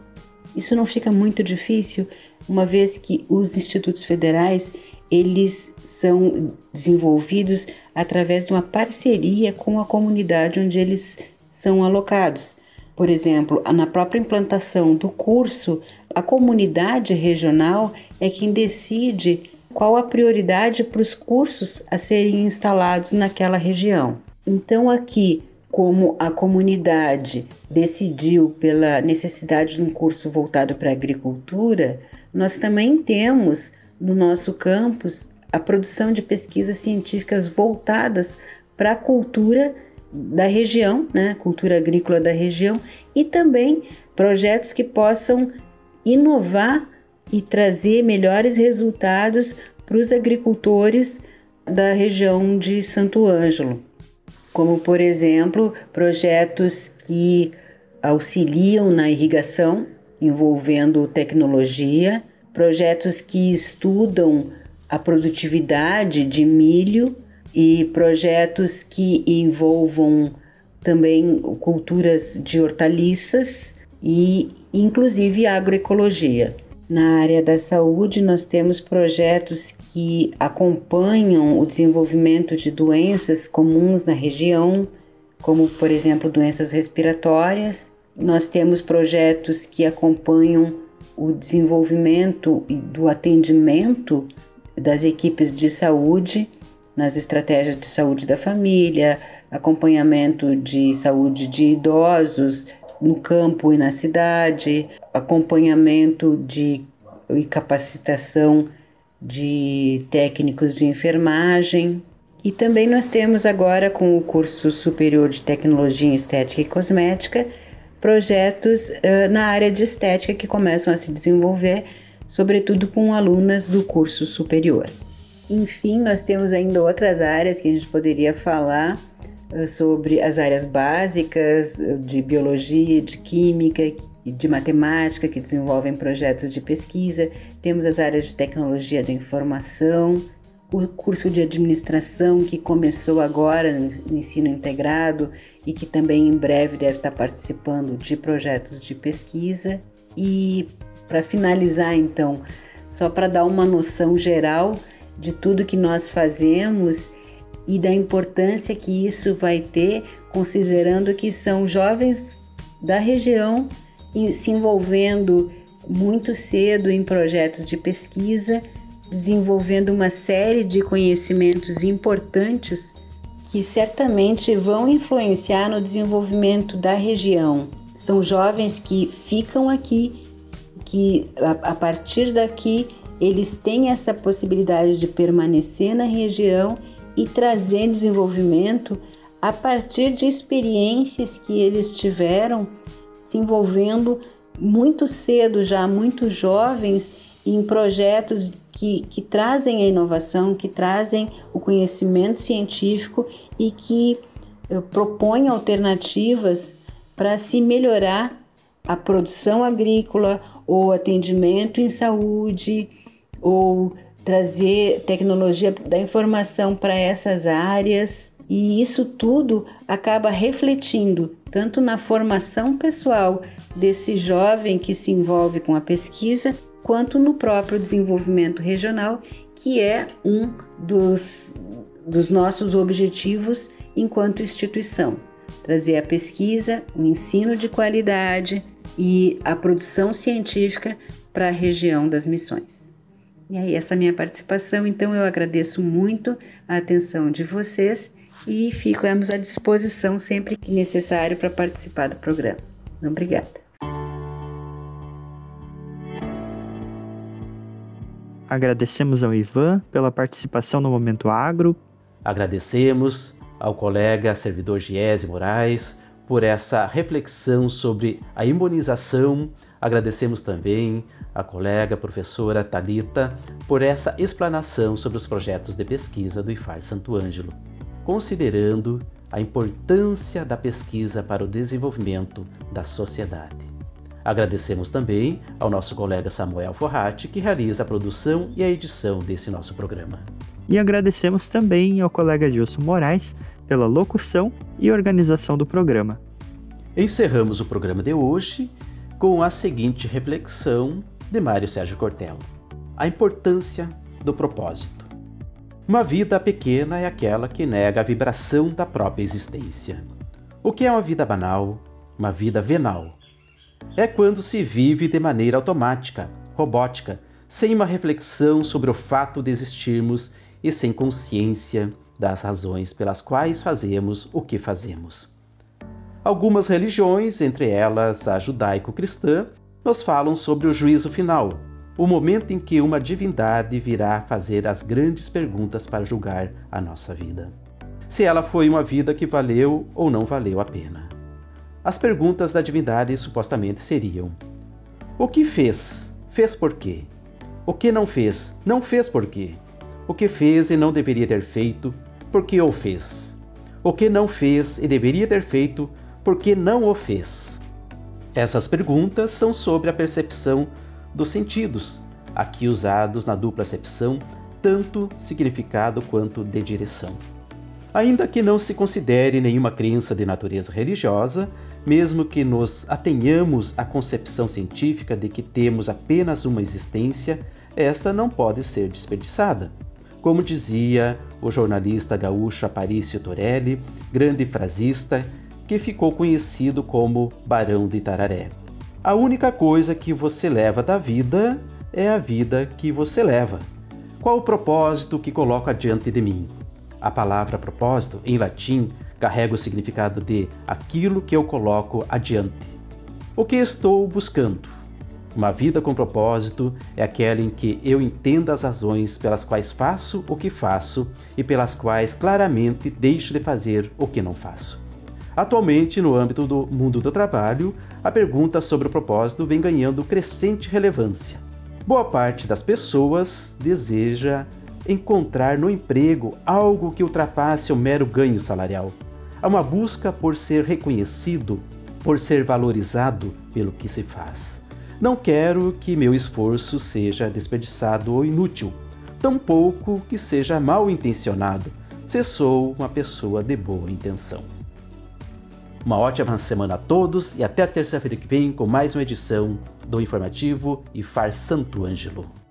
Isso 0.55 0.75
não 0.75 0.85
fica 0.85 1.11
muito 1.11 1.43
difícil, 1.43 2.07
uma 2.47 2.65
vez 2.65 2.97
que 2.97 3.25
os 3.29 3.57
institutos 3.57 4.03
federais 4.03 4.73
eles 5.09 5.71
são 5.77 6.53
desenvolvidos 6.73 7.67
através 7.93 8.45
de 8.45 8.51
uma 8.51 8.61
parceria 8.61 9.53
com 9.53 9.79
a 9.79 9.85
comunidade 9.85 10.59
onde 10.59 10.79
eles 10.79 11.19
são 11.51 11.83
alocados. 11.83 12.55
Por 12.95 13.09
exemplo, 13.09 13.61
na 13.71 13.87
própria 13.87 14.19
implantação 14.19 14.95
do 14.95 15.09
curso, 15.09 15.81
a 16.13 16.21
comunidade 16.21 17.13
regional 17.13 17.93
é 18.19 18.29
quem 18.29 18.51
decide 18.51 19.51
qual 19.73 19.97
a 19.97 20.03
prioridade 20.03 20.83
para 20.83 21.01
os 21.01 21.13
cursos 21.13 21.81
a 21.89 21.97
serem 21.97 22.45
instalados 22.45 23.11
naquela 23.11 23.57
região. 23.57 24.17
Então, 24.45 24.89
aqui 24.89 25.43
como 25.71 26.15
a 26.19 26.29
comunidade 26.29 27.47
decidiu 27.67 28.55
pela 28.59 29.01
necessidade 29.01 29.75
de 29.75 29.81
um 29.81 29.89
curso 29.89 30.29
voltado 30.29 30.75
para 30.75 30.91
a 30.91 30.93
agricultura, 30.93 31.99
nós 32.31 32.59
também 32.59 33.01
temos 33.01 33.71
no 33.99 34.13
nosso 34.13 34.53
campus 34.53 35.27
a 35.51 35.59
produção 35.59 36.13
de 36.13 36.21
pesquisas 36.21 36.77
científicas 36.77 37.49
voltadas 37.49 38.37
para 38.77 38.91
a 38.91 38.95
cultura 38.95 39.73
da 40.11 40.45
região, 40.45 41.07
né, 41.11 41.35
cultura 41.39 41.77
agrícola 41.77 42.19
da 42.19 42.31
região, 42.31 42.79
e 43.15 43.23
também 43.23 43.81
projetos 44.15 44.73
que 44.73 44.83
possam 44.83 45.51
inovar 46.05 46.87
e 47.33 47.41
trazer 47.41 48.01
melhores 48.01 48.55
resultados 48.55 49.57
para 49.85 49.97
os 49.97 50.13
agricultores 50.13 51.19
da 51.65 51.91
região 51.91 52.57
de 52.57 52.81
Santo 52.81 53.27
Ângelo 53.27 53.83
como 54.53 54.79
por 54.79 55.01
exemplo 55.01 55.73
projetos 55.91 56.87
que 56.87 57.51
auxiliam 58.01 58.91
na 58.91 59.09
irrigação 59.09 59.87
envolvendo 60.21 61.07
tecnologia, 61.07 62.23
projetos 62.53 63.19
que 63.19 63.51
estudam 63.51 64.47
a 64.87 64.99
produtividade 64.99 66.23
de 66.23 66.45
milho 66.45 67.15
e 67.53 67.85
projetos 67.85 68.83
que 68.83 69.23
envolvam 69.25 70.31
também 70.81 71.39
culturas 71.59 72.39
de 72.41 72.61
hortaliças 72.61 73.73
e 74.01 74.51
inclusive 74.73 75.45
agroecologia. 75.45 76.55
Na 76.89 77.21
área 77.21 77.41
da 77.41 77.57
saúde, 77.57 78.21
nós 78.21 78.45
temos 78.45 78.81
projetos 78.81 79.71
que 79.71 80.33
acompanham 80.39 81.57
o 81.57 81.65
desenvolvimento 81.65 82.57
de 82.57 82.69
doenças 82.69 83.47
comuns 83.47 84.03
na 84.03 84.13
região, 84.13 84.87
como, 85.41 85.69
por 85.69 85.89
exemplo, 85.89 86.29
doenças 86.29 86.71
respiratórias. 86.71 87.91
Nós 88.15 88.47
temos 88.47 88.81
projetos 88.81 89.65
que 89.65 89.85
acompanham 89.85 90.75
o 91.15 91.31
desenvolvimento 91.31 92.63
do 92.67 93.07
atendimento 93.07 94.27
das 94.77 95.03
equipes 95.03 95.55
de 95.55 95.69
saúde 95.69 96.49
nas 96.95 97.15
estratégias 97.15 97.79
de 97.79 97.87
saúde 97.87 98.25
da 98.25 98.37
família, 98.37 99.17
acompanhamento 99.49 100.55
de 100.55 100.93
saúde 100.95 101.47
de 101.47 101.63
idosos 101.65 102.67
no 103.03 103.15
campo 103.15 103.73
e 103.73 103.77
na 103.77 103.91
cidade, 103.91 104.87
acompanhamento 105.13 106.41
de 106.47 106.81
e 107.29 107.43
capacitação 107.43 108.67
de 109.21 110.05
técnicos 110.09 110.75
de 110.75 110.85
enfermagem. 110.85 112.01
E 112.43 112.51
também 112.51 112.87
nós 112.87 113.07
temos 113.07 113.45
agora 113.45 113.89
com 113.89 114.17
o 114.17 114.21
curso 114.21 114.71
superior 114.71 115.29
de 115.29 115.41
tecnologia 115.41 116.09
em 116.09 116.15
estética 116.15 116.61
e 116.61 116.65
cosmética 116.65 117.45
projetos 118.01 118.89
uh, 118.89 119.31
na 119.31 119.45
área 119.45 119.71
de 119.71 119.83
estética 119.83 120.33
que 120.33 120.45
começam 120.45 120.93
a 120.93 120.97
se 120.97 121.09
desenvolver, 121.09 121.85
sobretudo 122.27 122.85
com 122.87 123.13
alunas 123.13 123.69
do 123.69 123.81
curso 123.81 124.25
superior. 124.25 124.89
Enfim, 125.49 126.01
nós 126.01 126.21
temos 126.21 126.51
ainda 126.51 126.83
outras 126.83 127.21
áreas 127.21 127.61
que 127.61 127.69
a 127.69 127.73
gente 127.73 127.87
poderia 127.87 128.33
falar 128.33 128.99
sobre 129.67 130.21
as 130.21 130.37
áreas 130.37 130.65
básicas 130.65 131.75
de 131.99 132.21
biologia, 132.21 133.01
de 133.01 133.17
química 133.17 133.83
e 134.25 134.31
de 134.31 134.47
matemática 134.47 135.27
que 135.27 135.39
desenvolvem 135.39 135.95
projetos 135.95 136.53
de 136.53 136.61
pesquisa. 136.61 137.29
Temos 137.61 137.85
as 137.85 137.99
áreas 137.99 138.25
de 138.25 138.35
tecnologia 138.35 139.03
da 139.03 139.11
informação, 139.11 140.21
o 140.71 140.87
curso 140.87 141.29
de 141.29 141.41
administração 141.41 142.43
que 142.43 142.57
começou 142.57 143.21
agora 143.21 143.71
no 143.71 144.17
ensino 144.17 144.47
integrado 144.47 145.31
e 145.65 145.71
que 145.71 145.85
também 145.85 146.27
em 146.27 146.35
breve 146.35 146.77
deve 146.77 146.97
estar 146.97 147.11
participando 147.11 147.95
de 147.97 148.17
projetos 148.17 148.81
de 148.81 148.95
pesquisa. 148.95 149.79
E 150.17 150.67
para 151.07 151.21
finalizar, 151.21 151.93
então, 151.93 152.41
só 152.91 153.09
para 153.09 153.27
dar 153.27 153.45
uma 153.45 153.65
noção 153.65 154.17
geral 154.17 154.71
de 155.17 155.31
tudo 155.31 155.65
que 155.65 155.77
nós 155.77 156.09
fazemos 156.09 157.11
e 157.67 157.79
da 157.79 157.91
importância 157.91 158.75
que 158.75 159.07
isso 159.07 159.35
vai 159.35 159.61
ter, 159.61 160.03
considerando 160.31 161.13
que 161.13 161.31
são 161.31 161.67
jovens 161.67 162.39
da 162.81 162.99
região 162.99 163.67
se 164.31 164.51
envolvendo 164.51 165.51
muito 165.87 166.35
cedo 166.35 166.89
em 166.89 167.03
projetos 167.03 167.65
de 167.65 167.75
pesquisa 167.75 168.61
desenvolvendo 169.13 169.89
uma 169.89 170.09
série 170.09 170.63
de 170.63 170.81
conhecimentos 170.81 171.83
importantes 171.83 172.95
que 173.51 173.61
certamente 173.61 174.55
vão 174.55 174.89
influenciar 174.89 175.69
no 175.69 175.79
desenvolvimento 175.79 176.75
da 176.75 176.93
região. 176.93 177.67
São 177.95 178.23
jovens 178.23 178.79
que 178.79 179.13
ficam 179.27 179.69
aqui, 179.69 180.27
que 180.83 181.29
a, 181.61 181.75
partir 181.75 182.33
daqui 182.33 182.87
eles 183.21 183.59
têm 183.59 183.89
essa 183.89 184.13
possibilidade 184.13 184.97
de 184.97 185.05
permanecer 185.07 185.95
na 185.95 186.05
região 186.05 186.77
e 187.15 187.27
trazer 187.27 187.87
desenvolvimento 187.87 188.97
a 189.41 189.51
partir 189.51 190.13
de 190.13 190.25
experiências 190.25 191.37
que 191.37 191.59
eles 191.59 191.95
tiveram 191.95 192.67
se 193.25 193.37
envolvendo 193.37 194.21
muito 194.59 195.07
cedo, 195.07 195.63
já 195.63 195.87
muito 195.87 196.29
jovens, 196.29 197.09
em 197.45 197.61
projetos 197.63 198.51
que, 198.71 199.01
que 199.09 199.21
trazem 199.21 199.83
a 199.83 199.87
inovação, 199.87 200.55
que 200.55 200.67
trazem 200.67 201.29
o 201.53 201.59
conhecimento 201.59 202.39
científico 202.39 203.25
e 203.59 203.71
que 203.71 204.17
eh, 204.69 204.79
propõem 204.79 205.49
alternativas 205.49 206.73
para 207.15 207.37
se 207.37 207.59
melhorar 207.59 208.41
a 208.87 208.95
produção 208.95 209.63
agrícola 209.63 210.41
ou 210.65 210.91
atendimento 210.91 211.81
em 211.81 211.89
saúde 211.89 212.89
ou 213.41 213.93
trazer 214.23 215.03
tecnologia 215.05 215.71
da 215.71 215.97
informação 215.97 216.75
para 216.75 216.95
essas 216.95 217.45
áreas. 217.45 218.31
E 218.49 218.81
isso 218.81 219.05
tudo 219.05 219.65
acaba 219.87 220.29
refletindo 220.29 221.35
tanto 221.49 221.79
na 221.79 221.97
formação 221.97 222.77
pessoal 222.77 223.41
desse 223.75 224.17
jovem 224.17 224.77
que 224.77 224.93
se 224.93 225.11
envolve 225.11 225.59
com 225.59 225.75
a 225.75 225.81
pesquisa, 225.81 226.53
quanto 226.83 227.17
no 227.17 227.35
próprio 227.35 227.79
desenvolvimento 227.79 228.61
regional, 228.61 229.21
que 229.55 229.79
é 229.79 230.07
um 230.25 230.51
dos, 230.79 231.53
dos 232.05 232.29
nossos 232.29 232.75
objetivos 232.75 233.71
enquanto 233.95 234.43
instituição. 234.43 235.15
Trazer 235.63 235.97
a 235.97 236.01
pesquisa, 236.01 236.83
o 236.95 237.03
ensino 237.03 237.55
de 237.55 237.69
qualidade 237.69 238.63
e 238.97 239.39
a 239.43 239.55
produção 239.55 240.11
científica 240.11 240.97
para 241.31 241.47
a 241.47 241.51
região 241.51 242.09
das 242.09 242.25
missões. 242.25 242.82
E 243.53 243.57
aí, 243.59 243.75
essa 243.75 243.95
minha 243.95 244.11
participação, 244.11 244.87
então 244.87 245.13
eu 245.13 245.23
agradeço 245.23 245.79
muito 245.79 246.35
a 246.67 246.77
atenção 246.77 247.29
de 247.29 247.43
vocês 247.43 248.11
e 248.47 248.71
ficamos 248.71 249.29
à 249.29 249.37
disposição 249.37 250.17
sempre 250.17 250.57
que 250.57 250.71
necessário 250.71 251.37
para 251.37 251.51
participar 251.51 252.09
do 252.09 252.15
programa. 252.15 252.57
Obrigada. 253.05 253.45
Agradecemos 258.49 259.23
ao 259.23 259.35
Ivan 259.35 259.83
pela 259.91 260.11
participação 260.11 260.81
no 260.81 260.89
Momento 260.89 261.29
Agro. 261.29 261.75
Agradecemos 262.25 263.37
ao 263.59 263.75
colega 263.75 264.33
servidor 264.33 264.79
Giese 264.79 265.27
Moraes 265.27 266.01
por 266.25 266.41
essa 266.41 266.87
reflexão 266.87 267.69
sobre 267.69 268.19
a 268.35 268.47
imunização. 268.47 269.51
Agradecemos 269.79 270.41
também 270.41 271.03
à 271.33 271.43
colega 271.43 271.97
professora 271.97 272.63
Talita 272.63 273.37
por 273.67 273.81
essa 273.81 274.15
explanação 274.17 274.95
sobre 274.95 275.17
os 275.17 275.27
projetos 275.27 275.75
de 275.75 275.83
pesquisa 275.83 276.43
do 276.43 276.51
IFAR 276.51 276.81
Santo 276.81 277.15
Ângelo, 277.15 277.53
considerando 278.03 279.01
a 279.31 279.39
importância 279.39 280.45
da 280.45 280.55
pesquisa 280.55 281.23
para 281.23 281.43
o 281.43 281.47
desenvolvimento 281.47 282.45
da 282.71 282.83
sociedade. 282.83 283.73
Agradecemos 284.23 284.89
também 284.89 285.41
ao 285.59 285.69
nosso 285.69 285.95
colega 285.95 286.29
Samuel 286.29 286.73
Forratti, 286.73 287.27
que 287.27 287.39
realiza 287.39 287.83
a 287.83 287.85
produção 287.85 288.51
e 288.55 288.63
a 288.63 288.69
edição 288.69 289.19
desse 289.19 289.49
nosso 289.49 289.73
programa. 289.73 290.19
E 290.69 290.77
agradecemos 290.77 291.49
também 291.49 291.99
ao 291.99 292.09
colega 292.09 292.49
Gilson 292.49 292.81
Moraes 292.81 293.35
pela 293.67 293.85
locução 293.85 294.51
e 294.79 294.91
organização 294.91 295.57
do 295.57 295.65
programa. 295.65 296.21
Encerramos 296.95 297.59
o 297.59 297.65
programa 297.65 298.03
de 298.03 298.13
hoje 298.13 298.69
com 299.17 299.41
a 299.41 299.49
seguinte 299.49 300.07
reflexão 300.07 301.03
de 301.33 301.41
Mário 301.41 301.67
Sérgio 301.67 301.97
Cortella: 301.97 302.37
A 302.95 303.07
importância 303.07 303.89
do 304.23 304.31
propósito. 304.35 305.03
Uma 305.87 306.03
vida 306.03 306.39
pequena 306.39 306.99
é 306.99 307.07
aquela 307.07 307.47
que 307.47 307.65
nega 307.65 308.01
a 308.01 308.03
vibração 308.03 308.69
da 308.69 308.85
própria 308.85 309.23
existência. 309.23 310.05
O 310.61 310.71
que 310.71 310.85
é 310.85 310.91
uma 310.91 311.01
vida 311.01 311.25
banal? 311.25 311.79
Uma 312.19 312.31
vida 312.31 312.61
venal 312.61 313.17
é 313.97 314.05
quando 314.05 314.43
se 314.43 314.61
vive 314.61 315.07
de 315.07 315.19
maneira 315.19 315.57
automática, 315.57 316.29
robótica, 316.53 317.19
sem 317.47 317.73
uma 317.73 317.85
reflexão 317.85 318.63
sobre 318.63 318.91
o 318.91 318.93
fato 318.93 319.41
de 319.41 319.49
existirmos 319.49 320.35
e 320.63 320.71
sem 320.71 320.93
consciência 320.93 321.91
das 322.17 322.43
razões 322.43 322.93
pelas 322.93 323.23
quais 323.23 323.63
fazemos 323.63 324.29
o 324.31 324.41
que 324.41 324.59
fazemos. 324.59 325.35
Algumas 326.23 326.67
religiões, 326.67 327.41
entre 327.41 327.69
elas 327.69 328.27
a 328.27 328.37
judaico-cristã, 328.37 329.47
nos 329.83 330.01
falam 330.01 330.35
sobre 330.35 330.67
o 330.67 330.73
juízo 330.73 331.09
final, 331.09 331.59
o 331.97 332.07
momento 332.07 332.51
em 332.51 332.59
que 332.59 332.79
uma 332.79 332.99
divindade 332.99 333.79
virá 333.79 334.21
fazer 334.21 334.65
as 334.65 334.81
grandes 334.81 335.29
perguntas 335.29 335.85
para 335.85 336.05
julgar 336.05 336.51
a 336.71 336.79
nossa 336.79 337.13
vida. 337.13 337.51
Se 338.07 338.23
ela 338.23 338.41
foi 338.41 338.69
uma 338.69 338.83
vida 338.83 339.13
que 339.13 339.25
valeu 339.25 339.87
ou 339.93 340.09
não 340.09 340.25
valeu 340.25 340.59
a 340.59 340.65
pena. 340.65 341.09
As 341.83 341.97
perguntas 341.97 342.53
da 342.53 342.61
divindade 342.61 343.15
supostamente 343.17 343.83
seriam: 343.83 344.31
O 345.17 345.27
que 345.27 345.43
fez? 345.43 346.15
Fez 346.29 346.55
por 346.55 346.73
quê? 346.73 347.03
O 347.65 347.73
que 347.73 347.91
não 347.91 348.07
fez? 348.07 348.59
Não 348.65 348.81
fez 348.81 349.09
por 349.09 349.25
quê? 349.25 349.55
O 350.07 350.13
que 350.13 350.27
fez 350.27 350.69
e 350.69 350.77
não 350.77 350.93
deveria 350.93 351.27
ter 351.27 351.41
feito? 351.41 351.93
Por 352.31 352.45
que 352.45 352.59
o 352.61 352.71
fez? 352.71 353.37
O 353.83 353.91
que 353.91 354.09
não 354.09 354.27
fez 354.27 354.77
e 354.77 354.87
deveria 354.87 355.27
ter 355.27 355.41
feito? 355.41 355.89
Por 356.23 356.37
que 356.37 356.55
não 356.55 356.85
o 356.85 356.95
fez? 356.95 357.59
Essas 358.35 358.67
perguntas 358.67 359.29
são 359.31 359.53
sobre 359.53 359.89
a 359.89 359.93
percepção 359.93 360.67
dos 361.13 361.29
sentidos, 361.29 362.01
aqui 362.35 362.67
usados 362.67 363.25
na 363.25 363.35
dupla 363.35 363.61
acepção, 363.61 364.17
tanto 364.61 365.07
significado 365.17 366.01
quanto 366.01 366.43
de 366.43 366.61
direção. 366.63 367.15
Ainda 367.93 368.27
que 368.27 368.41
não 368.41 368.57
se 368.57 368.73
considere 368.73 369.39
nenhuma 369.39 369.69
crença 369.69 370.15
de 370.15 370.25
natureza 370.25 370.71
religiosa, 370.71 371.47
mesmo 371.85 372.25
que 372.25 372.43
nos 372.43 372.89
atenhamos 372.89 373.77
à 373.77 373.85
concepção 373.85 374.47
científica 374.47 375.15
de 375.15 375.29
que 375.29 375.43
temos 375.43 375.87
apenas 375.87 376.43
uma 376.43 376.61
existência, 376.61 377.39
esta 377.75 378.11
não 378.11 378.29
pode 378.29 378.63
ser 378.63 378.87
desperdiçada. 378.87 379.71
Como 380.23 380.41
dizia 380.41 381.19
o 381.39 381.51
jornalista 381.51 382.17
gaúcho 382.17 382.65
Aparício 382.65 383.19
Torelli, 383.19 383.79
grande 384.11 384.45
frasista 384.45 385.23
que 385.67 385.77
ficou 385.77 386.11
conhecido 386.11 386.83
como 386.83 387.31
Barão 387.45 387.87
de 387.87 388.01
Tararé. 388.01 388.49
A 389.03 389.13
única 389.13 389.51
coisa 389.51 389.93
que 389.93 390.13
você 390.13 390.49
leva 390.49 390.81
da 390.81 390.97
vida 390.97 391.59
é 391.91 392.09
a 392.09 392.17
vida 392.17 392.65
que 392.77 392.91
você 392.91 393.23
leva. 393.23 393.59
Qual 394.21 394.37
o 394.37 394.41
propósito 394.41 395.19
que 395.19 395.31
coloco 395.31 395.69
adiante 395.69 396.09
de 396.09 396.21
mim? 396.21 396.47
A 397.01 397.11
palavra 397.11 397.57
propósito, 397.57 398.21
em 398.23 398.37
latim, 398.37 398.91
carrega 399.19 399.53
o 399.53 399.57
significado 399.57 400.21
de 400.21 400.47
aquilo 400.65 401.21
que 401.21 401.35
eu 401.35 401.43
coloco 401.43 402.05
adiante. 402.07 402.73
O 403.35 403.43
que 403.43 403.55
estou 403.55 404.07
buscando? 404.07 404.69
Uma 405.35 405.51
vida 405.51 405.81
com 405.81 405.93
propósito 405.93 406.73
é 406.95 407.03
aquela 407.03 407.41
em 407.41 407.49
que 407.49 407.79
eu 407.83 407.99
entenda 407.99 408.53
as 408.53 408.61
razões 408.61 409.17
pelas 409.17 409.43
quais 409.43 409.71
faço 409.71 410.23
o 410.27 410.35
que 410.35 410.49
faço 410.49 411.11
e 411.35 411.43
pelas 411.43 411.73
quais 411.73 412.13
claramente 412.13 412.89
deixo 412.89 413.33
de 413.33 413.39
fazer 413.39 413.91
o 413.97 414.05
que 414.05 414.21
não 414.21 414.35
faço. 414.35 414.82
Atualmente, 415.35 415.99
no 416.01 416.15
âmbito 416.15 416.45
do 416.45 416.67
mundo 416.71 417.01
do 417.01 417.11
trabalho, 417.11 417.73
a 418.03 418.11
pergunta 418.11 418.61
sobre 418.61 418.87
o 418.87 418.91
propósito 418.91 419.45
vem 419.45 419.59
ganhando 419.59 420.03
crescente 420.03 420.69
relevância. 420.69 421.39
Boa 421.87 422.05
parte 422.05 422.47
das 422.47 422.61
pessoas 422.61 423.57
deseja 423.59 424.45
encontrar 424.87 425.57
no 425.57 425.69
emprego 425.69 426.37
algo 426.45 426.91
que 426.91 427.03
ultrapasse 427.03 427.73
o 427.73 427.75
mero 427.75 428.05
ganho 428.05 428.39
salarial. 428.39 428.91
Há 429.41 429.47
uma 429.47 429.63
busca 429.63 430.11
por 430.11 430.37
ser 430.37 430.65
reconhecido, 430.65 431.59
por 432.03 432.19
ser 432.19 432.43
valorizado 432.43 433.33
pelo 433.53 433.71
que 433.71 433.89
se 433.89 434.03
faz. 434.03 434.63
Não 435.01 435.15
quero 435.15 435.75
que 435.79 435.95
meu 435.95 436.13
esforço 436.13 436.79
seja 436.79 437.29
desperdiçado 437.29 438.13
ou 438.13 438.23
inútil, 438.23 438.71
tampouco 439.19 440.01
que 440.07 440.17
seja 440.17 440.59
mal 440.59 440.89
intencionado, 440.89 441.71
se 442.05 442.23
sou 442.23 442.75
uma 442.77 442.87
pessoa 442.87 443.43
de 443.43 443.55
boa 443.57 443.89
intenção. 443.89 444.43
Uma 445.85 445.97
ótima 445.97 446.37
semana 446.37 446.75
a 446.75 446.77
todos 446.77 447.37
e 447.37 447.43
até 447.43 447.67
terça-feira 447.67 448.15
que 448.15 448.25
vem 448.25 448.53
com 448.53 448.65
mais 448.65 448.95
uma 448.95 449.01
edição 449.01 449.59
do 449.85 449.99
informativo 449.99 450.81
IFAR 450.93 451.33
Santo 451.33 451.83
Ângelo. 451.83 452.42